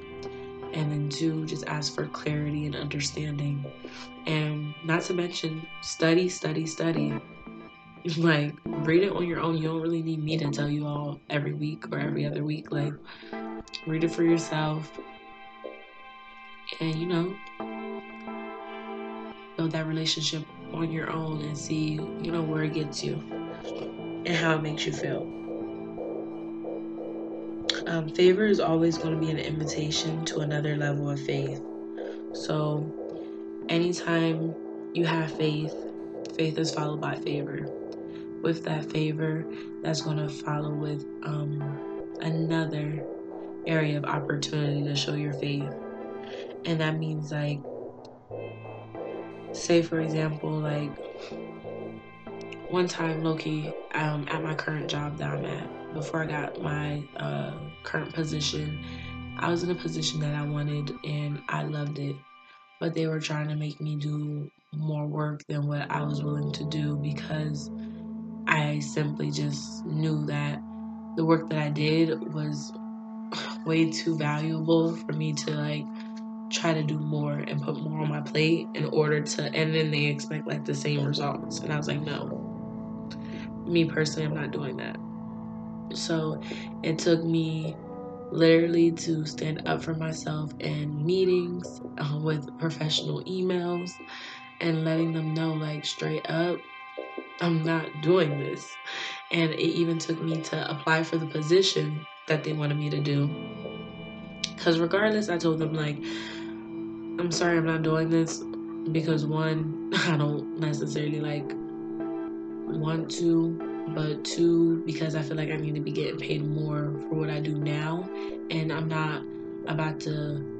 And 0.73 0.91
then 0.91 1.09
two, 1.09 1.45
just 1.45 1.65
ask 1.67 1.95
for 1.95 2.07
clarity 2.07 2.65
and 2.65 2.75
understanding. 2.75 3.65
And 4.25 4.73
not 4.83 5.01
to 5.03 5.13
mention, 5.13 5.65
study, 5.81 6.29
study, 6.29 6.65
study. 6.65 7.13
Like, 8.17 8.53
read 8.65 9.01
it 9.01 9.11
on 9.13 9.27
your 9.27 9.39
own. 9.39 9.57
You 9.57 9.69
don't 9.69 9.81
really 9.81 10.03
need 10.03 10.23
me 10.23 10.37
to 10.37 10.51
tell 10.51 10.69
you 10.69 10.85
all 10.85 11.19
every 11.31 11.53
week 11.53 11.91
or 11.91 11.97
every 11.97 12.23
other 12.23 12.43
week. 12.43 12.71
Like, 12.71 12.93
read 13.87 14.03
it 14.03 14.11
for 14.11 14.21
yourself. 14.21 14.91
And, 16.79 16.93
you 16.93 17.07
know, 17.07 17.35
build 19.57 19.71
that 19.71 19.87
relationship 19.87 20.45
on 20.71 20.91
your 20.91 21.09
own 21.09 21.41
and 21.41 21.57
see, 21.57 21.93
you 22.21 22.31
know, 22.31 22.43
where 22.43 22.63
it 22.63 22.73
gets 22.73 23.03
you 23.03 23.15
and 24.25 24.35
how 24.35 24.55
it 24.55 24.61
makes 24.61 24.85
you 24.85 24.93
feel. 24.93 25.34
Um, 27.87 28.09
favor 28.09 28.45
is 28.45 28.59
always 28.59 28.97
going 28.97 29.13
to 29.13 29.19
be 29.19 29.31
an 29.31 29.37
invitation 29.37 30.25
to 30.25 30.39
another 30.39 30.75
level 30.75 31.09
of 31.09 31.19
faith. 31.19 31.61
So, 32.33 32.91
anytime 33.69 34.55
you 34.93 35.05
have 35.05 35.31
faith, 35.31 35.75
faith 36.35 36.57
is 36.57 36.73
followed 36.73 36.99
by 36.99 37.15
favor. 37.15 37.69
With 38.41 38.63
that 38.65 38.91
favor, 38.91 39.45
that's 39.81 40.01
going 40.01 40.17
to 40.17 40.29
follow 40.29 40.71
with 40.71 41.05
um, 41.23 42.15
another 42.21 43.03
area 43.67 43.97
of 43.97 44.05
opportunity 44.05 44.83
to 44.83 44.95
show 44.95 45.13
your 45.13 45.33
faith. 45.33 45.69
And 46.65 46.79
that 46.79 46.97
means, 46.97 47.31
like, 47.31 47.59
say, 49.51 49.83
for 49.83 49.99
example, 49.99 50.49
like, 50.49 50.91
one 52.69 52.87
time, 52.87 53.23
Loki, 53.23 53.71
um, 53.93 54.27
at 54.29 54.43
my 54.43 54.55
current 54.55 54.89
job 54.89 55.17
that 55.19 55.29
I'm 55.29 55.45
at, 55.45 55.69
before 55.95 56.21
I 56.21 56.25
got 56.27 56.61
my 56.61 57.01
uh, 57.17 57.53
current 57.83 58.13
position, 58.13 58.83
I 59.39 59.49
was 59.49 59.63
in 59.63 59.71
a 59.71 59.75
position 59.75 60.19
that 60.19 60.35
I 60.35 60.43
wanted 60.43 60.93
and 61.03 61.41
I 61.49 61.63
loved 61.63 61.97
it. 61.97 62.17
But 62.79 62.93
they 62.93 63.07
were 63.07 63.21
trying 63.21 63.47
to 63.47 63.55
make 63.55 63.79
me 63.81 63.95
do 63.95 64.51
more 64.73 65.07
work 65.07 65.41
than 65.47 65.67
what 65.67 65.89
I 65.89 66.03
was 66.03 66.21
willing 66.21 66.51
to 66.51 66.65
do 66.65 66.97
because 66.97 67.71
I 68.45 68.79
simply 68.79 69.31
just 69.31 69.85
knew 69.85 70.25
that 70.25 70.59
the 71.15 71.23
work 71.23 71.49
that 71.49 71.59
I 71.59 71.69
did 71.69 72.33
was 72.33 72.73
way 73.65 73.89
too 73.89 74.17
valuable 74.17 74.95
for 74.97 75.13
me 75.13 75.33
to 75.33 75.51
like 75.51 75.85
try 76.51 76.73
to 76.73 76.83
do 76.83 76.99
more 76.99 77.33
and 77.33 77.61
put 77.61 77.77
more 77.77 78.01
on 78.01 78.09
my 78.09 78.21
plate 78.21 78.67
in 78.75 78.85
order 78.85 79.21
to 79.21 79.43
and 79.43 79.73
then 79.73 79.91
they 79.91 80.05
expect 80.05 80.45
like 80.45 80.63
the 80.65 80.75
same 80.75 81.03
results 81.03 81.59
and 81.59 81.73
I 81.73 81.77
was 81.77 81.87
like 81.87 82.01
no 82.01 82.41
me 83.65 83.85
personally 83.85 84.27
I'm 84.27 84.35
not 84.35 84.51
doing 84.51 84.77
that 84.77 84.97
so 85.93 86.41
it 86.83 86.99
took 86.99 87.23
me 87.23 87.75
literally 88.31 88.91
to 88.91 89.25
stand 89.25 89.67
up 89.67 89.81
for 89.83 89.93
myself 89.93 90.51
in 90.59 91.05
meetings 91.05 91.81
uh, 91.97 92.19
with 92.21 92.57
professional 92.59 93.23
emails 93.23 93.89
and 94.61 94.83
letting 94.83 95.13
them 95.13 95.33
know, 95.33 95.53
like, 95.53 95.85
straight 95.85 96.29
up, 96.29 96.59
I'm 97.41 97.63
not 97.63 98.01
doing 98.01 98.39
this. 98.39 98.77
And 99.31 99.51
it 99.51 99.59
even 99.59 99.99
took 99.99 100.21
me 100.21 100.41
to 100.41 100.71
apply 100.71 101.03
for 101.03 101.17
the 101.17 101.25
position 101.25 102.05
that 102.27 102.43
they 102.43 102.53
wanted 102.53 102.77
me 102.77 102.89
to 102.89 102.99
do. 102.99 103.29
Because 104.55 104.79
regardless, 104.79 105.29
I 105.29 105.37
told 105.37 105.59
them, 105.59 105.73
like, 105.73 105.97
I'm 107.19 107.31
sorry 107.31 107.57
I'm 107.57 107.65
not 107.65 107.81
doing 107.81 108.09
this 108.09 108.39
because 108.91 109.25
one, 109.25 109.91
I 110.07 110.17
don't 110.17 110.59
necessarily 110.59 111.19
like 111.19 111.45
want 112.67 113.09
to 113.11 113.74
but 113.89 114.23
two, 114.25 114.83
because 114.85 115.15
I 115.15 115.21
feel 115.21 115.37
like 115.37 115.49
I 115.49 115.57
need 115.57 115.75
to 115.75 115.81
be 115.81 115.91
getting 115.91 116.19
paid 116.19 116.43
more 116.43 116.91
for 117.07 117.15
what 117.15 117.29
I 117.29 117.39
do 117.39 117.53
now, 117.53 118.09
and 118.49 118.71
I'm 118.71 118.87
not 118.87 119.21
about 119.67 119.99
to 120.01 120.53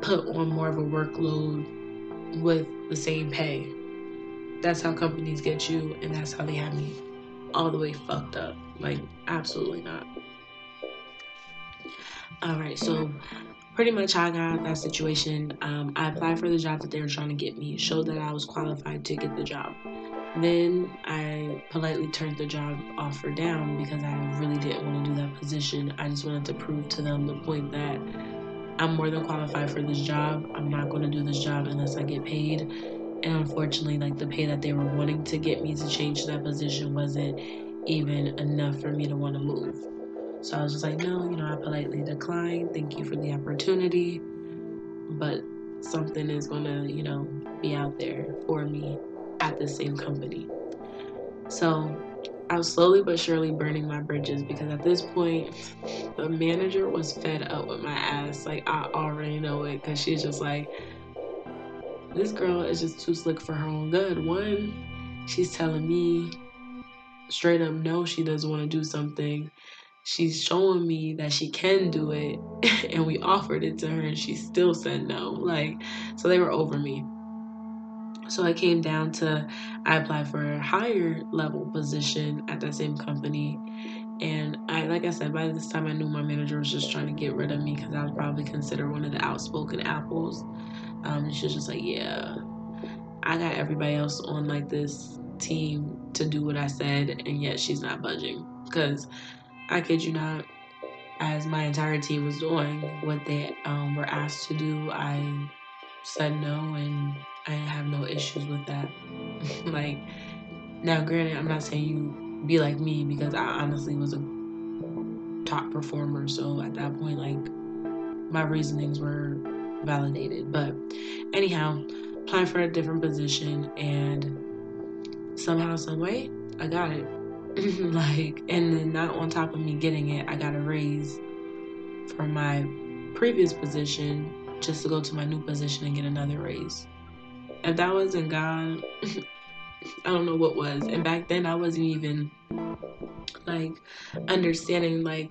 put 0.00 0.26
on 0.28 0.48
more 0.48 0.68
of 0.68 0.78
a 0.78 0.82
workload 0.82 2.40
with 2.40 2.66
the 2.88 2.96
same 2.96 3.30
pay. 3.30 3.68
That's 4.62 4.80
how 4.80 4.92
companies 4.92 5.40
get 5.40 5.70
you, 5.70 5.96
and 6.02 6.14
that's 6.14 6.32
how 6.32 6.44
they 6.44 6.56
have 6.56 6.74
me 6.74 6.94
all 7.54 7.70
the 7.70 7.78
way 7.78 7.92
fucked 7.92 8.36
up. 8.36 8.56
Like, 8.78 8.98
absolutely 9.26 9.82
not. 9.82 10.06
All 12.42 12.58
right, 12.58 12.78
so 12.78 13.10
pretty 13.74 13.90
much 13.90 14.16
I 14.16 14.30
got 14.30 14.62
that 14.64 14.78
situation. 14.78 15.56
Um, 15.60 15.92
I 15.96 16.08
applied 16.08 16.38
for 16.38 16.48
the 16.48 16.58
job 16.58 16.80
that 16.80 16.90
they 16.90 17.00
were 17.00 17.08
trying 17.08 17.28
to 17.28 17.34
get 17.34 17.58
me, 17.58 17.76
showed 17.76 18.06
that 18.06 18.18
I 18.18 18.32
was 18.32 18.44
qualified 18.44 19.04
to 19.06 19.16
get 19.16 19.36
the 19.36 19.44
job. 19.44 19.74
Then 20.36 20.96
I 21.04 21.56
politely 21.70 22.06
turned 22.06 22.36
the 22.36 22.46
job 22.46 22.78
offer 22.96 23.30
down 23.30 23.82
because 23.82 24.02
I 24.04 24.14
really 24.38 24.58
didn't 24.58 24.86
want 24.86 25.04
to 25.04 25.10
do 25.10 25.16
that 25.20 25.34
position. 25.34 25.92
I 25.98 26.08
just 26.08 26.24
wanted 26.24 26.44
to 26.46 26.54
prove 26.54 26.88
to 26.90 27.02
them 27.02 27.26
the 27.26 27.34
point 27.34 27.72
that 27.72 27.98
I'm 28.78 28.94
more 28.94 29.10
than 29.10 29.24
qualified 29.24 29.70
for 29.70 29.82
this 29.82 30.00
job. 30.00 30.48
I'm 30.54 30.70
not 30.70 30.88
going 30.88 31.02
to 31.02 31.08
do 31.08 31.24
this 31.24 31.38
job 31.38 31.66
unless 31.66 31.96
I 31.96 32.04
get 32.04 32.24
paid. 32.24 32.62
And 33.22 33.36
unfortunately, 33.36 33.98
like 33.98 34.18
the 34.18 34.26
pay 34.26 34.46
that 34.46 34.62
they 34.62 34.72
were 34.72 34.84
wanting 34.84 35.24
to 35.24 35.36
get 35.36 35.62
me 35.62 35.74
to 35.74 35.88
change 35.88 36.24
that 36.26 36.44
position 36.44 36.94
wasn't 36.94 37.38
even 37.86 38.38
enough 38.38 38.80
for 38.80 38.92
me 38.92 39.06
to 39.08 39.16
want 39.16 39.34
to 39.34 39.40
move. 39.40 39.76
So 40.42 40.56
I 40.56 40.62
was 40.62 40.72
just 40.72 40.84
like, 40.84 40.98
no, 40.98 41.28
you 41.28 41.36
know, 41.36 41.44
I 41.44 41.56
politely 41.56 42.02
declined. 42.02 42.72
Thank 42.72 42.96
you 42.96 43.04
for 43.04 43.16
the 43.16 43.32
opportunity. 43.32 44.20
But 45.10 45.42
something 45.80 46.30
is 46.30 46.46
going 46.46 46.64
to, 46.64 46.90
you 46.90 47.02
know, 47.02 47.28
be 47.60 47.74
out 47.74 47.98
there 47.98 48.26
for 48.46 48.64
me 48.64 48.98
at 49.40 49.58
the 49.58 49.68
same 49.68 49.96
company. 49.96 50.48
So 51.48 51.96
I 52.50 52.56
was 52.56 52.72
slowly 52.72 53.02
but 53.02 53.18
surely 53.18 53.50
burning 53.50 53.86
my 53.86 54.00
bridges 54.00 54.42
because 54.42 54.70
at 54.72 54.82
this 54.82 55.02
point, 55.02 55.54
the 56.16 56.28
manager 56.28 56.88
was 56.88 57.12
fed 57.12 57.50
up 57.50 57.66
with 57.68 57.80
my 57.80 57.92
ass. 57.92 58.46
Like, 58.46 58.68
I 58.68 58.88
already 58.92 59.40
know 59.40 59.64
it 59.64 59.82
because 59.82 60.00
she's 60.00 60.22
just 60.22 60.40
like, 60.40 60.68
this 62.14 62.32
girl 62.32 62.62
is 62.62 62.80
just 62.80 63.00
too 63.00 63.14
slick 63.14 63.40
for 63.40 63.52
her 63.52 63.66
own 63.66 63.90
good. 63.90 64.24
One, 64.24 64.74
she's 65.26 65.52
telling 65.52 65.86
me 65.86 66.32
straight 67.28 67.62
up 67.62 67.72
no, 67.72 68.04
she 68.04 68.24
doesn't 68.24 68.50
want 68.50 68.62
to 68.62 68.68
do 68.68 68.82
something. 68.82 69.50
She's 70.02 70.42
showing 70.42 70.86
me 70.86 71.14
that 71.14 71.32
she 71.32 71.50
can 71.50 71.90
do 71.90 72.10
it, 72.10 72.38
and 72.90 73.06
we 73.06 73.18
offered 73.18 73.62
it 73.62 73.78
to 73.78 73.88
her, 73.88 74.00
and 74.00 74.18
she 74.18 74.34
still 74.34 74.74
said 74.74 75.06
no. 75.06 75.30
Like, 75.30 75.76
so 76.16 76.26
they 76.26 76.40
were 76.40 76.50
over 76.50 76.78
me. 76.78 77.04
So 78.30 78.44
it 78.46 78.56
came 78.56 78.80
down 78.80 79.10
to 79.12 79.46
I 79.84 79.96
applied 79.96 80.28
for 80.28 80.54
a 80.54 80.60
higher 80.60 81.22
level 81.32 81.68
position 81.72 82.44
at 82.48 82.60
that 82.60 82.74
same 82.74 82.96
company. 82.96 83.58
And 84.20 84.58
I, 84.68 84.86
like 84.86 85.04
I 85.04 85.10
said, 85.10 85.32
by 85.32 85.48
this 85.48 85.68
time 85.68 85.86
I 85.86 85.92
knew 85.92 86.06
my 86.06 86.22
manager 86.22 86.58
was 86.58 86.70
just 86.70 86.92
trying 86.92 87.06
to 87.06 87.12
get 87.12 87.34
rid 87.34 87.50
of 87.50 87.60
me 87.60 87.74
because 87.74 87.94
I 87.94 88.02
was 88.04 88.12
probably 88.14 88.44
considered 88.44 88.90
one 88.90 89.04
of 89.04 89.12
the 89.12 89.24
outspoken 89.24 89.80
apples. 89.80 90.42
Um, 91.04 91.32
she 91.32 91.46
was 91.46 91.54
just 91.54 91.68
like, 91.68 91.82
yeah, 91.82 92.36
I 93.22 93.38
got 93.38 93.54
everybody 93.54 93.94
else 93.94 94.20
on 94.20 94.46
like 94.46 94.68
this 94.68 95.18
team 95.38 96.10
to 96.14 96.24
do 96.24 96.44
what 96.44 96.56
I 96.56 96.66
said, 96.66 97.22
and 97.26 97.42
yet 97.42 97.58
she's 97.58 97.80
not 97.80 98.02
budging. 98.02 98.46
Because 98.64 99.08
I 99.70 99.80
kid 99.80 100.02
you 100.02 100.12
not, 100.12 100.44
as 101.20 101.46
my 101.46 101.64
entire 101.64 101.98
team 101.98 102.24
was 102.24 102.38
doing 102.38 102.80
what 103.00 103.24
they 103.24 103.54
um, 103.64 103.94
were 103.94 104.06
asked 104.06 104.46
to 104.48 104.54
do, 104.54 104.90
I 104.90 105.48
said 106.02 106.40
no, 106.40 106.74
and 106.74 107.16
I 107.46 107.52
have 107.52 107.86
no 107.86 108.04
issues 108.04 108.46
with 108.46 108.66
that. 108.66 108.88
like, 109.64 109.98
now, 110.82 111.02
granted, 111.02 111.36
I'm 111.36 111.48
not 111.48 111.62
saying 111.62 111.84
you 111.84 112.44
be 112.46 112.58
like 112.58 112.78
me 112.78 113.04
because 113.04 113.34
I 113.34 113.44
honestly 113.44 113.94
was 113.96 114.12
a 114.12 114.22
top 115.44 115.70
performer. 115.72 116.28
So 116.28 116.60
at 116.60 116.74
that 116.74 116.98
point, 116.98 117.18
like, 117.18 117.52
my 118.32 118.42
reasonings 118.42 119.00
were 119.00 119.36
validated. 119.84 120.52
But 120.52 120.74
anyhow, 121.32 121.82
applying 122.22 122.46
for 122.46 122.60
a 122.60 122.68
different 122.68 123.02
position, 123.02 123.70
and 123.76 125.38
somehow, 125.38 125.76
some 125.76 125.98
way, 125.98 126.30
I 126.58 126.66
got 126.66 126.92
it. 126.92 127.06
like, 127.80 128.42
and 128.48 128.72
then 128.72 128.92
not 128.92 129.16
on 129.16 129.28
top 129.28 129.54
of 129.54 129.60
me 129.60 129.74
getting 129.74 130.10
it, 130.10 130.28
I 130.28 130.36
got 130.36 130.54
a 130.54 130.60
raise 130.60 131.18
from 132.14 132.32
my 132.32 132.66
previous 133.14 133.52
position 133.52 134.32
just 134.60 134.82
to 134.82 134.88
go 134.88 135.00
to 135.00 135.14
my 135.14 135.24
new 135.24 135.42
position 135.42 135.86
and 135.86 135.96
get 135.96 136.04
another 136.04 136.38
raise. 136.38 136.86
If 137.62 137.76
that 137.76 137.92
wasn't 137.92 138.28
God, 138.30 138.84
I 140.04 140.08
don't 140.08 140.26
know 140.26 140.36
what 140.36 140.56
was. 140.56 140.86
And 140.86 141.04
back 141.04 141.28
then, 141.28 141.46
I 141.46 141.54
wasn't 141.54 141.86
even 141.86 142.30
like 143.46 143.72
understanding 144.28 145.02
like 145.02 145.30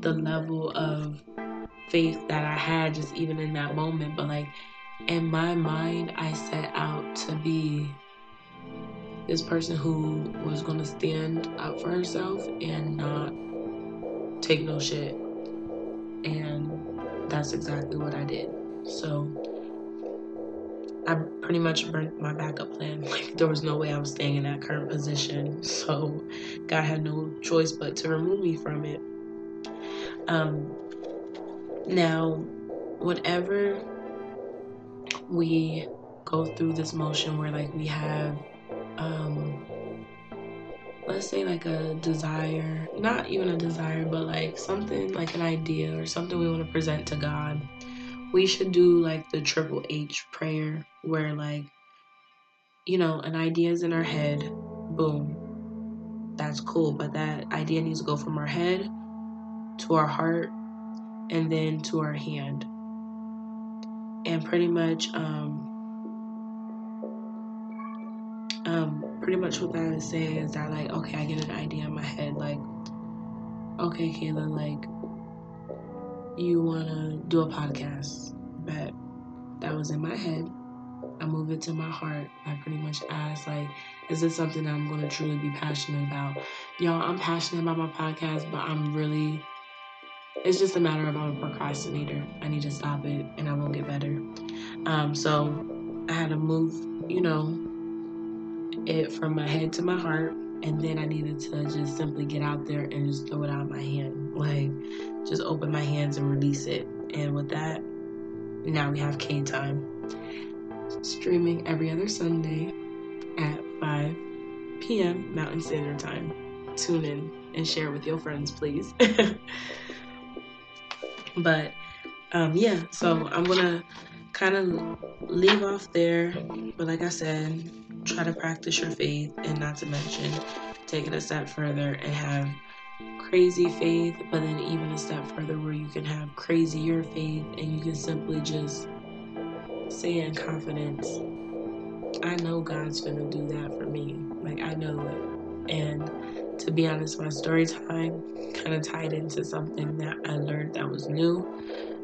the 0.00 0.12
level 0.12 0.70
of 0.72 1.22
faith 1.88 2.26
that 2.28 2.44
I 2.44 2.54
had 2.54 2.94
just 2.94 3.14
even 3.14 3.38
in 3.38 3.52
that 3.54 3.74
moment. 3.74 4.16
But 4.16 4.28
like 4.28 4.46
in 5.08 5.30
my 5.30 5.54
mind, 5.54 6.12
I 6.16 6.32
set 6.32 6.70
out 6.74 7.16
to 7.16 7.34
be 7.36 7.88
this 9.26 9.42
person 9.42 9.76
who 9.76 10.32
was 10.44 10.62
going 10.62 10.78
to 10.78 10.84
stand 10.84 11.48
up 11.58 11.80
for 11.80 11.90
herself 11.90 12.46
and 12.60 12.96
not 12.96 13.32
take 14.42 14.62
no 14.62 14.78
shit. 14.78 15.14
And 16.24 16.70
that's 17.30 17.52
exactly 17.52 17.96
what 17.96 18.14
I 18.14 18.24
did. 18.24 18.50
So 18.84 19.49
I 21.10 21.14
pretty 21.42 21.58
much 21.58 21.90
burnt 21.90 22.20
my 22.20 22.32
backup 22.32 22.72
plan. 22.76 23.02
Like 23.10 23.36
there 23.36 23.48
was 23.48 23.64
no 23.64 23.76
way 23.76 23.92
I 23.92 23.98
was 23.98 24.12
staying 24.12 24.36
in 24.36 24.44
that 24.44 24.62
current 24.62 24.88
position. 24.88 25.64
So 25.64 26.22
God 26.68 26.82
had 26.82 27.02
no 27.02 27.32
choice 27.42 27.72
but 27.72 27.96
to 27.96 28.08
remove 28.08 28.38
me 28.38 28.56
from 28.56 28.84
it. 28.84 29.00
Um 30.28 30.72
now 31.86 32.34
whatever 33.00 33.82
we 35.28 35.88
go 36.24 36.44
through 36.44 36.74
this 36.74 36.92
motion 36.92 37.38
where 37.38 37.50
like 37.50 37.74
we 37.74 37.86
have 37.88 38.36
um 38.98 39.66
let's 41.08 41.28
say 41.28 41.44
like 41.44 41.66
a 41.66 41.94
desire, 41.94 42.88
not 42.96 43.28
even 43.28 43.48
a 43.48 43.56
desire, 43.56 44.04
but 44.04 44.26
like 44.26 44.56
something 44.56 45.12
like 45.12 45.34
an 45.34 45.42
idea 45.42 45.98
or 45.98 46.06
something 46.06 46.38
we 46.38 46.48
want 46.48 46.64
to 46.64 46.70
present 46.70 47.04
to 47.08 47.16
God 47.16 47.60
we 48.32 48.46
should 48.46 48.72
do 48.72 49.00
like 49.00 49.28
the 49.30 49.40
triple 49.40 49.84
H 49.90 50.26
prayer 50.32 50.86
where 51.02 51.34
like 51.34 51.64
you 52.86 52.98
know 52.98 53.20
an 53.20 53.34
idea 53.36 53.70
is 53.70 53.82
in 53.82 53.92
our 53.92 54.02
head 54.02 54.40
boom 54.40 55.40
that's 56.40 56.60
cool. 56.60 56.92
But 56.92 57.12
that 57.12 57.52
idea 57.52 57.82
needs 57.82 58.00
to 58.00 58.06
go 58.06 58.16
from 58.16 58.38
our 58.38 58.46
head 58.46 58.88
to 59.80 59.94
our 59.94 60.06
heart 60.06 60.48
and 61.30 61.52
then 61.52 61.82
to 61.82 62.00
our 62.00 62.14
hand. 62.14 62.64
And 64.26 64.44
pretty 64.44 64.66
much 64.66 65.12
um 65.14 65.66
um 68.64 69.18
pretty 69.20 69.36
much 69.36 69.60
what 69.60 69.72
that 69.74 69.92
is 69.92 70.08
saying 70.08 70.36
is 70.36 70.52
that 70.52 70.70
like 70.70 70.90
okay 70.90 71.16
i 71.16 71.24
get 71.24 71.42
an 71.42 71.50
idea 71.50 71.84
in 71.84 71.94
my 71.94 72.02
head 72.02 72.34
like 72.34 72.58
okay 73.78 74.12
kayla 74.12 74.46
like 74.50 74.84
you 76.40 76.62
want 76.62 76.88
to 76.88 77.20
do 77.28 77.42
a 77.42 77.46
podcast, 77.46 78.34
but 78.64 78.92
that 79.60 79.76
was 79.76 79.90
in 79.90 80.00
my 80.00 80.16
head. 80.16 80.50
I 81.20 81.26
move 81.26 81.50
it 81.50 81.60
to 81.62 81.72
my 81.72 81.90
heart. 81.90 82.28
I 82.46 82.54
pretty 82.62 82.78
much 82.78 83.02
ask, 83.10 83.46
like, 83.46 83.68
is 84.08 84.22
this 84.22 84.36
something 84.36 84.66
I'm 84.66 84.88
going 84.88 85.02
to 85.02 85.08
truly 85.08 85.36
be 85.36 85.50
passionate 85.50 86.08
about? 86.08 86.38
Y'all, 86.78 87.02
I'm 87.02 87.18
passionate 87.18 87.62
about 87.62 87.76
my 87.76 87.88
podcast, 87.88 88.50
but 88.50 88.58
I'm 88.58 88.94
really, 88.94 89.42
it's 90.44 90.58
just 90.58 90.76
a 90.76 90.80
matter 90.80 91.06
of 91.06 91.16
I'm 91.16 91.36
a 91.36 91.40
procrastinator. 91.40 92.24
I 92.40 92.48
need 92.48 92.62
to 92.62 92.70
stop 92.70 93.04
it 93.04 93.26
and 93.36 93.48
I 93.48 93.52
won't 93.52 93.74
get 93.74 93.86
better. 93.86 94.16
Um, 94.86 95.14
so 95.14 95.66
I 96.08 96.12
had 96.12 96.30
to 96.30 96.36
move, 96.36 96.72
you 97.10 97.20
know, 97.20 97.54
it 98.86 99.12
from 99.12 99.34
my 99.34 99.46
head 99.46 99.74
to 99.74 99.82
my 99.82 99.98
heart 99.98 100.32
and 100.62 100.80
then 100.80 100.98
I 100.98 101.06
needed 101.06 101.40
to 101.40 101.64
just 101.64 101.96
simply 101.96 102.24
get 102.24 102.42
out 102.42 102.66
there 102.66 102.82
and 102.82 103.06
just 103.06 103.28
throw 103.28 103.42
it 103.44 103.50
out 103.50 103.62
of 103.62 103.70
my 103.70 103.80
hand. 103.80 104.34
Like, 104.34 104.70
just 105.26 105.42
open 105.42 105.70
my 105.70 105.82
hands 105.82 106.16
and 106.16 106.30
release 106.30 106.66
it. 106.66 106.86
And 107.14 107.34
with 107.34 107.48
that, 107.50 107.82
now 108.64 108.90
we 108.90 108.98
have 108.98 109.18
Kay 109.18 109.42
Time. 109.42 109.86
Streaming 111.02 111.66
every 111.66 111.90
other 111.90 112.08
Sunday 112.08 112.74
at 113.38 113.58
5 113.80 114.16
p.m. 114.80 115.34
Mountain 115.34 115.62
Standard 115.62 115.98
Time. 115.98 116.32
Tune 116.76 117.04
in 117.04 117.30
and 117.54 117.66
share 117.66 117.90
with 117.90 118.04
your 118.06 118.18
friends, 118.18 118.50
please. 118.50 118.92
but 121.38 121.72
um, 122.32 122.52
yeah, 122.54 122.80
so 122.90 123.28
I'm 123.28 123.44
gonna 123.44 123.82
kind 124.32 124.56
of 124.56 124.98
leave 125.30 125.62
off 125.62 125.90
there. 125.92 126.34
But 126.76 126.86
like 126.86 127.02
I 127.02 127.08
said, 127.08 127.70
try 128.04 128.24
to 128.24 128.32
practice 128.32 128.78
your 128.80 128.90
faith 128.90 129.32
and 129.38 129.58
not 129.60 129.76
to 129.78 129.86
mention 129.86 130.32
take 130.86 131.06
it 131.06 131.14
a 131.14 131.20
step 131.20 131.48
further 131.48 131.92
and 131.92 132.12
have 132.12 132.48
crazy 133.18 133.68
faith, 133.68 134.16
but 134.30 134.40
then 134.40 134.58
even 134.58 134.90
a 134.90 134.98
step 134.98 135.24
further 135.28 135.58
where 135.58 135.72
you 135.72 135.86
can 135.88 136.04
have 136.04 136.34
crazier 136.34 137.04
faith 137.04 137.44
and 137.58 137.76
you 137.76 137.80
can 137.80 137.94
simply 137.94 138.40
just 138.40 138.88
say 139.88 140.20
in 140.20 140.34
confidence, 140.34 141.06
I 142.24 142.34
know 142.42 142.60
God's 142.60 143.00
gonna 143.00 143.30
do 143.30 143.46
that 143.48 143.78
for 143.78 143.86
me. 143.86 144.16
Like 144.42 144.60
I 144.60 144.74
know 144.74 145.00
it. 145.06 145.72
And 145.72 146.58
to 146.58 146.70
be 146.72 146.88
honest, 146.88 147.20
my 147.20 147.28
story 147.28 147.66
time 147.66 148.22
kind 148.54 148.74
of 148.74 148.82
tied 148.82 149.12
into 149.12 149.44
something 149.44 149.96
that 149.98 150.16
I 150.24 150.36
learned 150.36 150.74
that 150.74 150.88
was 150.88 151.08
new. 151.08 151.46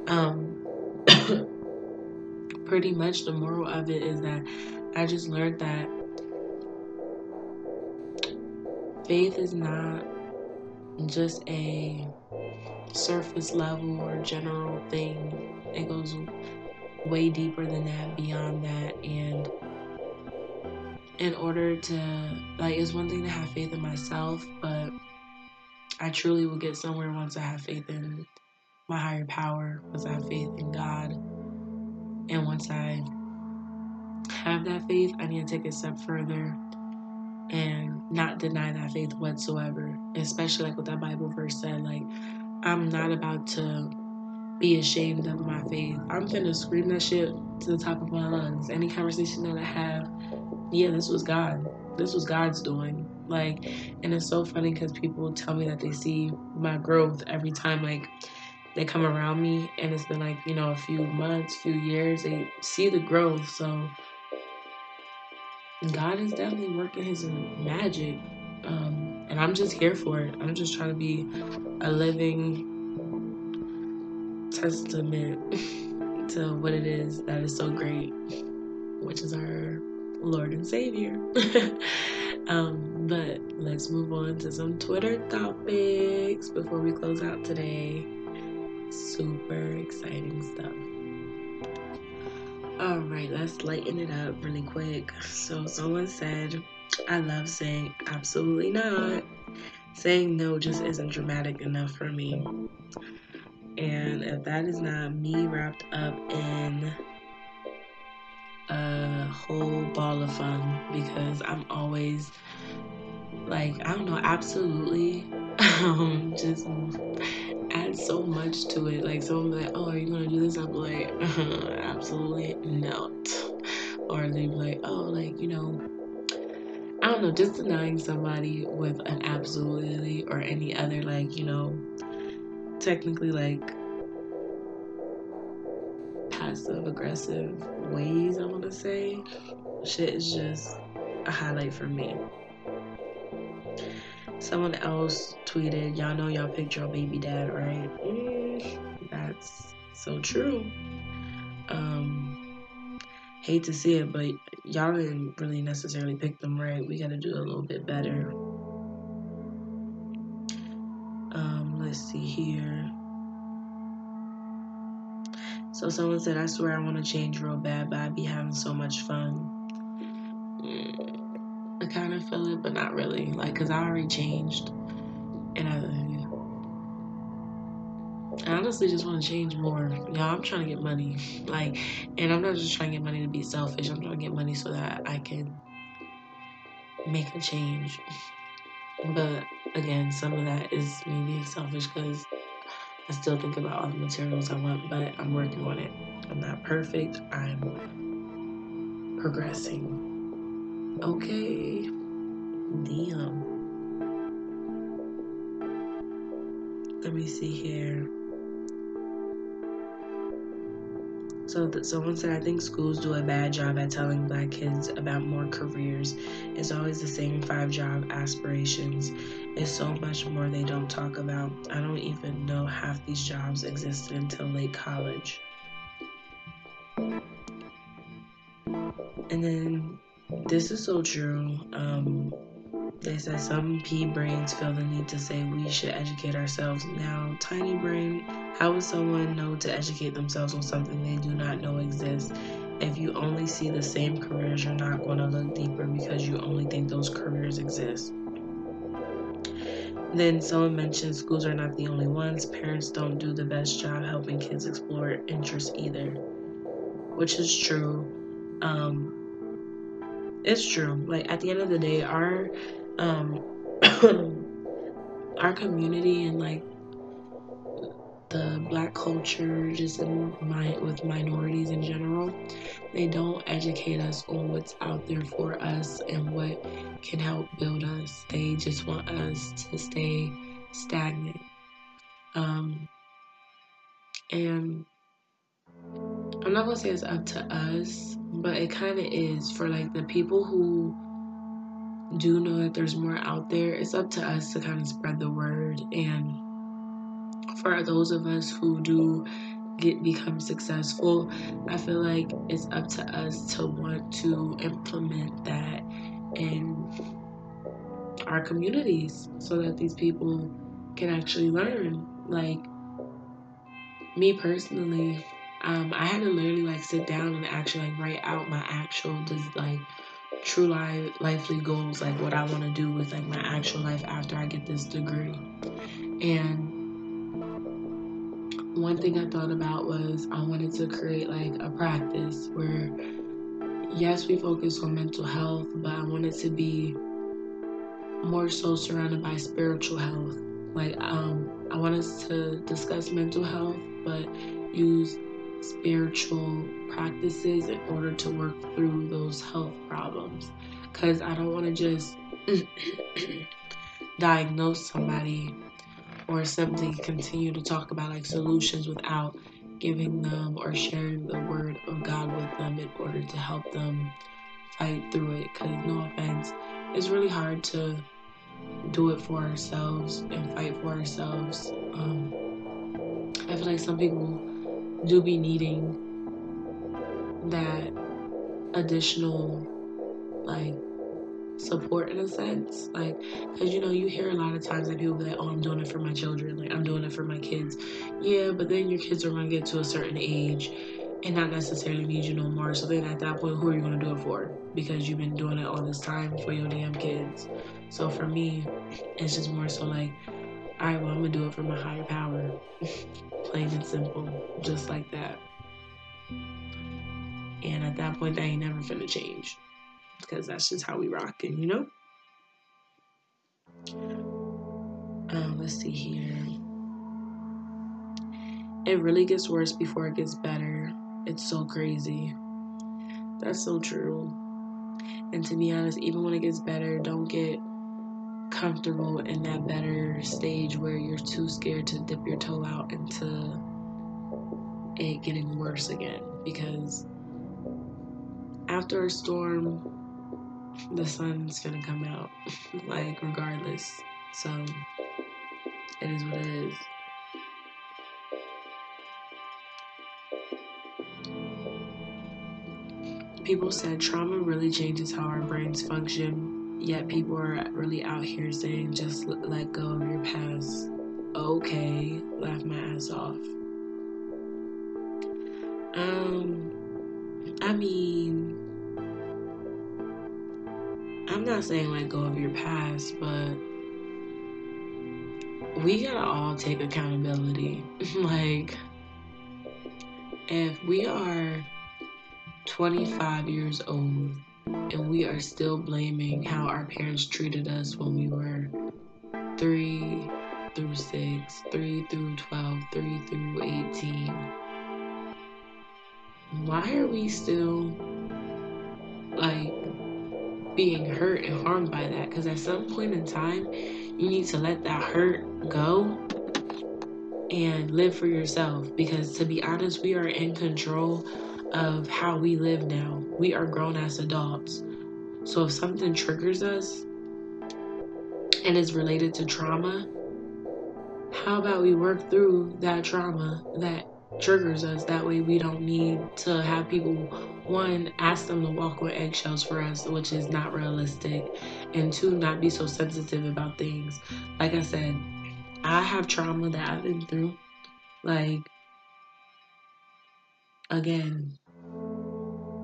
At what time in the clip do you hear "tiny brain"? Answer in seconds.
237.39-238.25